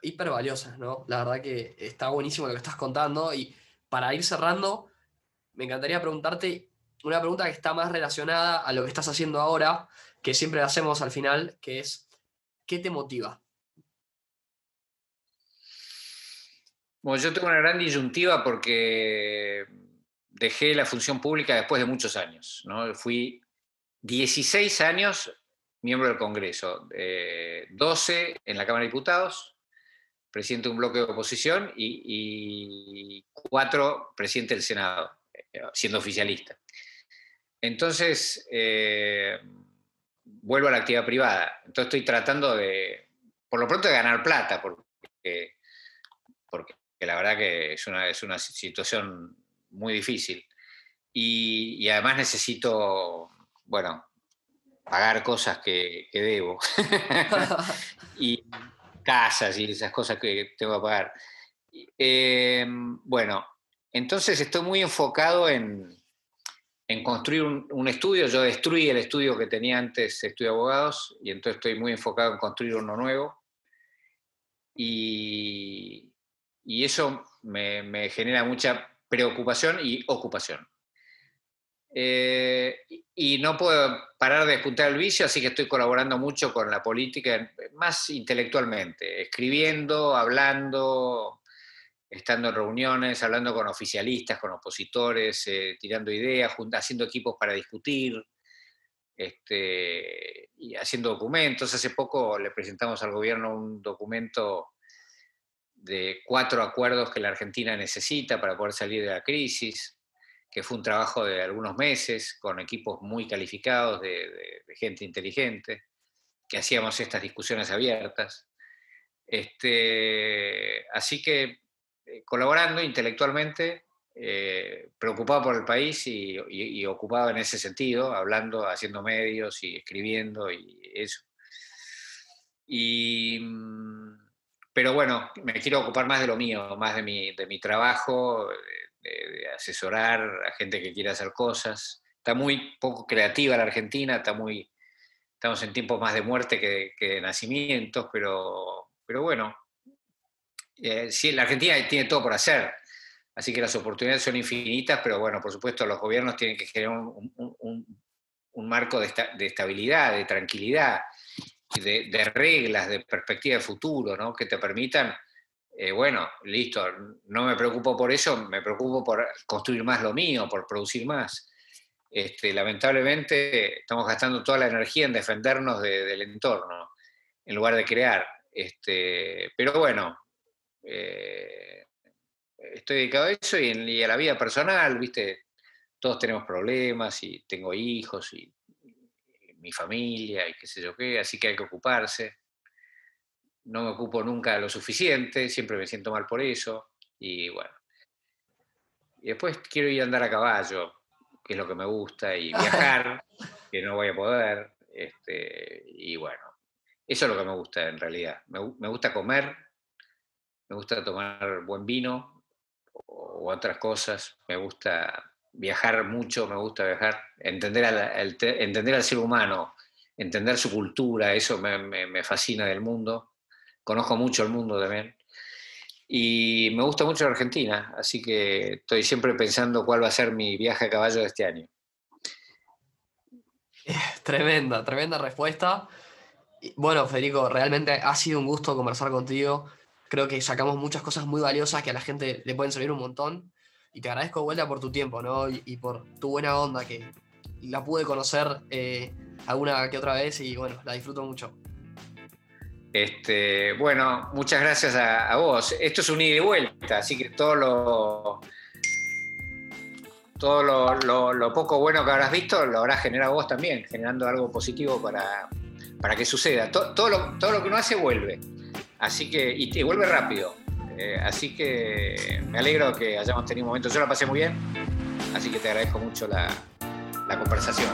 hiper 0.02 0.30
valiosas, 0.30 0.78
¿no? 0.80 1.06
La 1.08 1.24
verdad 1.24 1.42
que 1.42 1.76
está 1.78 2.10
buenísimo 2.10 2.48
lo 2.48 2.54
que 2.54 2.58
estás 2.58 2.76
contando 2.76 3.34
y 3.34 3.56
para 3.90 4.14
ir 4.14 4.24
cerrando, 4.24 4.90
me 5.54 5.66
encantaría 5.66 6.02
preguntarte 6.02 6.70
una 7.04 7.20
pregunta 7.20 7.46
que 7.46 7.52
está 7.52 7.74
más 7.74 7.92
relacionada 7.92 8.58
a 8.60 8.74
lo 8.74 8.84
que 8.84 8.88
estás 8.88 9.08
haciendo 9.08 9.40
ahora, 9.40 9.88
que 10.22 10.34
siempre 10.34 10.62
hacemos 10.62 11.02
al 11.02 11.12
final, 11.12 11.58
que 11.62 11.80
es, 11.80 12.10
¿qué 12.66 12.80
te 12.80 12.90
motiva? 12.90 13.42
Bueno, 17.02 17.24
yo 17.24 17.34
tengo 17.34 17.48
una 17.48 17.58
gran 17.58 17.80
disyuntiva 17.80 18.44
porque 18.44 19.66
dejé 20.30 20.76
la 20.76 20.86
función 20.86 21.22
pública 21.22 21.56
después 21.56 21.80
de 21.80 21.86
muchos 21.86 22.18
años. 22.18 22.64
¿no? 22.66 22.94
Fui 22.96 23.42
16 24.02 24.82
años 24.82 25.32
miembro 25.88 26.10
del 26.10 26.18
Congreso, 26.18 26.90
12 27.70 28.42
en 28.44 28.58
la 28.58 28.66
Cámara 28.66 28.84
de 28.84 28.90
Diputados, 28.90 29.56
presidente 30.30 30.68
de 30.68 30.72
un 30.72 30.78
bloque 30.78 31.00
de 31.00 31.06
oposición 31.06 31.72
y, 31.78 33.24
4 33.32 34.14
presidente 34.14 34.54
del 34.54 34.64
Senado, 34.64 35.10
eh, 35.34 35.62
siendo 35.74 36.00
oficialista. 36.00 36.60
Entonces, 37.62 38.46
eh, 38.52 39.40
vuelvo 40.26 40.68
a 40.68 40.72
la 40.72 40.78
actividad 40.80 41.06
privada. 41.06 41.62
Entonces 41.66 41.86
estoy 41.86 42.04
tratando 42.04 42.58
de, 42.58 43.08
por 43.48 43.62
lo 43.62 43.68
pronto, 43.70 43.88
de 43.88 43.94
ganar 43.94 44.22
plata, 44.22 44.62
porque, 44.62 45.56
porque 46.50 46.74
la 47.00 47.16
verdad 47.16 47.38
que 47.38 47.74
es 47.74 47.88
una, 47.88 48.10
es 48.10 48.22
una 48.24 48.38
situación 48.38 49.38
muy 49.70 49.94
difícil. 49.94 50.46
y 51.14 51.88
además 51.88 52.18
necesito 52.18 53.32
bueno, 53.68 54.07
pagar 54.90 55.24
cosas 55.24 55.60
que, 55.60 56.10
debo. 56.14 56.60
y 58.18 58.44
casas 59.04 59.58
y 59.58 59.72
esas 59.72 59.92
cosas 59.92 60.18
que 60.20 60.56
tengo 60.58 60.76
que 60.76 60.82
pagar. 60.82 61.14
Em, 61.98 63.00
bueno, 63.04 63.46
entonces 63.92 64.40
estoy 64.40 64.62
muy 64.62 64.82
enfocado 64.82 65.48
en, 65.50 65.96
construir 67.04 67.44
un, 67.44 67.88
estudio. 67.88 68.28
Yo 68.28 68.42
destruí 68.42 68.90
el 68.90 68.98
estudio 68.98 69.38
que 69.38 69.48
tenía 69.48 69.78
antes, 69.78 70.24
estudio 70.24 70.52
de 70.52 70.58
abogados, 70.58 71.18
y 71.22 71.32
entonces 71.32 71.58
estoy 71.58 71.80
muy 71.80 71.92
enfocado 71.92 72.34
en 72.34 72.40
construir 72.40 72.76
uno 72.76 72.96
nuevo. 72.96 73.36
Y, 74.76 76.14
eso 76.66 77.24
me 77.44 78.10
genera 78.10 78.44
mucha 78.44 78.88
preocupación 79.10 79.80
y 79.82 80.04
ocupación. 80.08 80.68
Eh, 81.94 82.82
y 83.16 83.40
no 83.40 83.58
puedo 83.58 83.98
parar 84.18 84.46
de 84.46 84.56
apuntar 84.56 84.92
el 84.92 84.98
vicio, 84.98 85.26
así 85.26 85.42
que 85.42 85.48
estoy 85.48 85.68
colaborando 85.68 86.18
mucho 86.18 86.54
con 86.54 86.70
la 86.70 86.84
política, 86.84 87.52
más 87.74 88.10
intelectualmente, 88.10 89.22
escribiendo, 89.22 90.16
hablando, 90.16 91.42
estando 92.10 92.50
en 92.50 92.56
reuniones, 92.56 93.24
hablando 93.24 93.54
con 93.54 93.68
oficialistas, 93.68 94.40
con 94.40 94.52
opositores, 94.52 95.48
eh, 95.48 95.78
tirando 95.80 96.12
ideas, 96.12 96.54
haciendo 96.74 97.06
equipos 97.06 97.36
para 97.40 97.54
discutir, 97.54 98.24
este, 99.16 100.52
y 100.58 100.76
haciendo 100.76 101.10
documentos. 101.10 101.74
Hace 101.74 101.90
poco 101.92 102.38
le 102.38 102.52
presentamos 102.52 103.02
al 103.02 103.12
gobierno 103.12 103.56
un 103.56 103.82
documento 103.82 104.68
de 105.74 106.22
cuatro 106.26 106.62
acuerdos 106.62 107.12
que 107.12 107.20
la 107.20 107.30
Argentina 107.30 107.76
necesita 107.76 108.40
para 108.40 108.58
poder 108.58 108.74
salir 108.74 109.04
de 109.04 109.10
la 109.10 109.24
crisis 109.24 109.97
que 110.50 110.64
fue 110.64 110.78
un 110.78 110.84
trabajo 110.84 111.26
de 111.26 111.42
algunos 111.42 111.76
meses 111.78 112.38
con 112.40 112.60
equipos 112.60 113.02
muy 113.02 113.28
calificados 113.28 114.02
de, 114.02 114.64
gente 114.76 115.06
inteligente, 115.06 115.84
que 116.48 116.58
hacíamos 116.58 117.00
estas 117.00 117.22
discusiones 117.22 117.70
abiertas. 117.72 118.48
Este, 119.26 120.88
así 120.94 121.22
que 121.22 121.62
eh, 122.06 122.24
colaborando 122.24 122.82
intelectualmente, 122.82 123.86
eh, 124.16 124.90
preocupado 124.98 125.44
por 125.44 125.56
el 125.56 125.66
país 125.66 126.08
y, 126.08 126.86
ocupado 126.86 127.30
en 127.30 127.38
ese 127.38 127.60
sentido, 127.60 128.14
hablando, 128.14 128.68
haciendo 128.68 129.04
medios 129.04 129.64
y 129.64 129.76
escribiendo 129.76 130.50
y 130.52 130.80
eso. 130.96 131.22
Mm, 132.68 134.18
pero 134.74 134.94
bueno, 134.94 135.32
me 135.44 135.54
quiero 135.54 135.82
ocupar 135.82 136.08
más 136.08 136.22
de 136.22 136.28
lo 136.28 136.36
mío, 136.36 136.76
más 136.78 136.96
de 136.96 137.04
mi, 137.04 137.36
de 137.36 137.46
mi 137.48 137.60
trabajo, 137.60 138.50
de, 139.08 139.48
asesorar 139.56 140.22
a 140.46 140.52
gente 140.54 140.82
que 140.82 140.94
quiere 140.94 141.10
hacer 141.10 141.32
cosas. 141.34 142.04
Está 142.18 142.34
muy 142.34 142.78
poco 142.80 143.06
creativa 143.06 143.58
la 143.58 143.64
Argentina, 143.64 144.18
está 144.18 144.34
muy, 144.34 144.70
estamos 145.34 145.62
en 145.64 145.74
tiempos 145.74 146.00
más 146.00 146.14
de 146.14 146.22
muerte 146.22 146.60
que, 146.60 146.94
de 147.00 147.22
nacimientos, 147.22 148.08
pero, 148.12 148.90
pero 149.06 149.22
bueno, 149.22 149.56
eh, 150.82 151.12
sí, 151.12 151.32
la 151.32 151.44
Argentina 151.44 151.76
tiene 151.88 152.08
todo 152.08 152.24
por 152.24 152.34
hacer, 152.34 152.72
así 153.36 153.54
que 153.54 153.62
las 153.62 153.76
oportunidades 153.76 154.24
son 154.24 154.36
infinitas, 154.36 155.00
pero 155.04 155.20
bueno, 155.20 155.40
por 155.42 155.52
supuesto 155.52 155.86
los 155.86 156.00
gobiernos 156.00 156.36
tienen 156.36 156.58
que 156.58 156.66
generar 156.66 156.98
un, 156.98 157.86
marco 158.60 159.00
de, 159.00 159.14
de, 159.38 159.46
estabilidad, 159.46 160.14
de 160.14 160.26
tranquilidad, 160.26 161.02
de, 161.76 162.10
de, 162.12 162.24
reglas, 162.26 162.90
de 162.90 163.02
perspectiva 163.02 163.58
de 163.58 163.62
futuro, 163.62 164.18
¿no? 164.18 164.34
que 164.34 164.48
te 164.48 164.58
permitan 164.58 165.16
eh, 165.80 165.92
bueno, 165.92 166.28
listo, 166.46 166.92
no 167.26 167.46
me 167.46 167.56
preocupo 167.56 167.96
por 167.96 168.12
eso, 168.12 168.36
me 168.50 168.64
preocupo 168.64 169.04
por 169.04 169.28
construir 169.46 169.84
más 169.84 170.02
lo 170.02 170.12
mío, 170.12 170.48
por 170.50 170.66
producir 170.66 171.06
más. 171.06 171.52
Este, 172.10 172.52
lamentablemente 172.52 173.82
estamos 173.82 174.08
gastando 174.08 174.44
toda 174.44 174.58
la 174.58 174.68
energía 174.70 175.06
en 175.06 175.14
defendernos 175.14 175.80
del 175.80 176.24
entorno, 176.24 176.94
en 177.46 177.56
lugar 177.56 177.76
de 177.76 177.86
crear. 177.86 178.26
Este, 178.52 179.52
pero 179.56 179.74
bueno, 179.74 180.18
eh, 180.82 181.86
estoy 182.58 182.98
dedicado 182.98 183.26
a 183.26 183.32
eso 183.34 183.60
y, 183.60 184.02
a 184.02 184.08
la 184.08 184.18
vida 184.18 184.36
personal, 184.36 184.98
¿viste? 184.98 185.44
Todos 186.00 186.18
tenemos 186.18 186.44
problemas 186.44 187.22
y 187.22 187.46
tengo 187.48 187.72
hijos 187.72 188.34
y 188.34 188.52
mi 189.58 189.72
familia 189.72 190.48
y 190.50 190.54
qué 190.56 190.66
sé 190.66 190.82
yo 190.82 190.96
qué, 190.96 191.20
así 191.20 191.40
que 191.40 191.50
hay 191.50 191.56
que 191.56 191.64
ocuparse 191.64 192.38
no 193.68 193.84
me 193.84 193.90
ocupo 193.90 194.24
nunca 194.24 194.58
lo 194.58 194.70
suficiente, 194.70 195.50
siempre 195.50 195.78
me 195.78 195.88
siento 195.88 196.12
mal 196.12 196.26
por 196.26 196.42
eso, 196.42 196.90
y 197.20 197.50
bueno. 197.50 197.72
Y 199.22 199.30
después 199.30 199.58
quiero 199.70 199.90
ir 199.90 200.02
a 200.02 200.06
andar 200.06 200.24
a 200.24 200.30
caballo, 200.30 200.94
que 201.44 201.54
es 201.54 201.58
lo 201.58 201.68
que 201.68 201.76
me 201.76 201.86
gusta, 201.86 202.36
y 202.36 202.50
viajar, 202.50 203.24
que 203.72 203.82
no 203.82 203.96
voy 203.96 204.10
a 204.10 204.16
poder, 204.16 204.72
este, 204.94 205.84
y 205.86 206.16
bueno, 206.16 206.42
eso 207.06 207.26
es 207.26 207.32
lo 207.32 207.38
que 207.38 207.46
me 207.46 207.56
gusta 207.56 207.90
en 207.90 208.00
realidad. 208.00 208.42
Me, 208.48 208.88
gusta 208.88 209.14
comer, 209.14 209.56
me 210.70 210.76
gusta 210.76 211.04
tomar 211.04 211.64
buen 211.66 211.86
vino 211.86 212.44
o, 212.94 213.52
otras 213.52 213.78
cosas, 213.80 214.40
me 214.48 214.56
gusta 214.56 215.34
viajar 215.52 216.06
mucho, 216.06 216.48
me 216.48 216.56
gusta 216.56 216.86
viajar, 216.86 217.22
entender 217.40 217.84
al, 217.84 218.38
entender 218.40 218.96
al 218.96 219.04
ser 219.04 219.18
humano, 219.18 219.76
entender 220.16 220.58
su 220.58 220.72
cultura, 220.72 221.34
eso 221.34 221.58
me 221.58 222.24
fascina 222.24 222.66
del 222.66 222.80
mundo 222.80 223.32
conozco 223.88 224.18
mucho 224.18 224.44
el 224.44 224.50
mundo 224.50 224.78
también. 224.78 225.16
Y 226.10 226.72
me 226.76 226.84
gusta 226.84 227.06
mucho 227.06 227.24
la 227.24 227.32
Argentina, 227.32 227.94
así 227.98 228.22
que 228.22 228.74
estoy 228.74 229.02
siempre 229.02 229.34
pensando 229.34 229.86
cuál 229.86 230.04
va 230.04 230.08
a 230.10 230.12
ser 230.12 230.34
mi 230.34 230.58
viaje 230.58 230.86
a 230.86 230.90
caballo 230.90 231.22
de 231.22 231.28
este 231.28 231.46
año. 231.46 231.66
Tremenda, 234.24 234.84
tremenda 234.84 235.18
respuesta. 235.18 235.88
Bueno, 236.76 237.08
Federico, 237.08 237.48
realmente 237.48 237.94
ha 237.94 238.14
sido 238.16 238.40
un 238.40 238.46
gusto 238.46 238.76
conversar 238.76 239.10
contigo. 239.10 239.68
Creo 240.10 240.28
que 240.28 240.42
sacamos 240.42 240.76
muchas 240.76 241.02
cosas 241.02 241.26
muy 241.26 241.40
valiosas 241.40 241.82
que 241.82 241.92
a 241.92 241.94
la 241.94 242.02
gente 242.02 242.42
le 242.44 242.56
pueden 242.56 242.74
servir 242.74 242.92
un 242.92 243.00
montón. 243.00 243.54
y 243.94 244.02
te 244.02 244.10
agradezco 244.10 244.42
de 244.42 244.44
vuelta 244.44 244.68
por 244.68 244.82
tu 244.82 244.92
tiempo, 244.92 245.22
¿no? 245.22 245.50
Y, 245.50 245.78
por 245.78 246.04
tu 246.20 246.30
buena 246.30 246.60
onda, 246.60 246.86
que 246.86 247.10
la 247.62 247.84
pude 247.86 248.04
conocer 248.04 248.62
eh, 248.70 249.14
alguna 249.48 249.90
que 249.90 249.98
otra 249.98 250.14
vez 250.14 250.42
y 250.42 250.58
bueno, 250.58 250.82
la 250.84 250.94
disfruto 250.94 251.24
mucho. 251.24 251.54
Este, 253.04 253.74
bueno, 253.74 254.32
muchas 254.34 254.60
gracias 254.60 254.96
a, 254.96 255.36
vos. 255.36 255.76
Esto 255.80 256.02
es 256.02 256.10
un 256.10 256.20
ida 256.20 256.38
y 256.38 256.40
vuelta, 256.40 256.98
así 256.98 257.16
que 257.16 257.30
todo 257.30 257.54
lo, 257.54 258.42
todo 260.40 260.64
lo, 260.64 261.54
poco 261.54 261.78
bueno 261.78 262.04
que 262.04 262.10
habrás 262.10 262.32
visto 262.32 262.66
lo 262.66 262.80
habrás 262.80 263.04
generado 263.04 263.34
vos 263.34 263.48
también, 263.48 263.86
generando 263.86 264.28
algo 264.28 264.52
positivo 264.52 265.00
para, 265.00 265.48
para 266.02 266.16
que 266.16 266.26
suceda. 266.26 266.72
Todo, 266.72 267.08
lo, 267.08 267.38
todo 267.38 267.52
lo 267.52 267.62
que 267.62 267.68
uno 267.68 267.78
hace 267.78 267.94
vuelve. 267.94 268.40
Así 268.98 269.30
que, 269.30 269.54
y, 269.56 269.84
vuelve 269.84 270.08
rápido. 270.08 270.56
Eh, 270.98 271.20
así 271.24 271.56
que 271.56 272.42
me 272.50 272.58
alegro 272.58 272.94
que 272.94 273.20
hayamos 273.20 273.46
tenido 273.46 273.66
un 273.66 273.70
momento. 273.70 273.90
Yo 273.90 274.00
la 274.00 274.08
pasé 274.08 274.26
muy 274.26 274.40
bien, 274.40 274.58
así 275.36 275.52
que 275.52 275.60
te 275.60 275.70
agradezco 275.70 276.00
mucho 276.00 276.28
la, 276.28 276.50
la 277.28 277.38
conversación. 277.38 277.92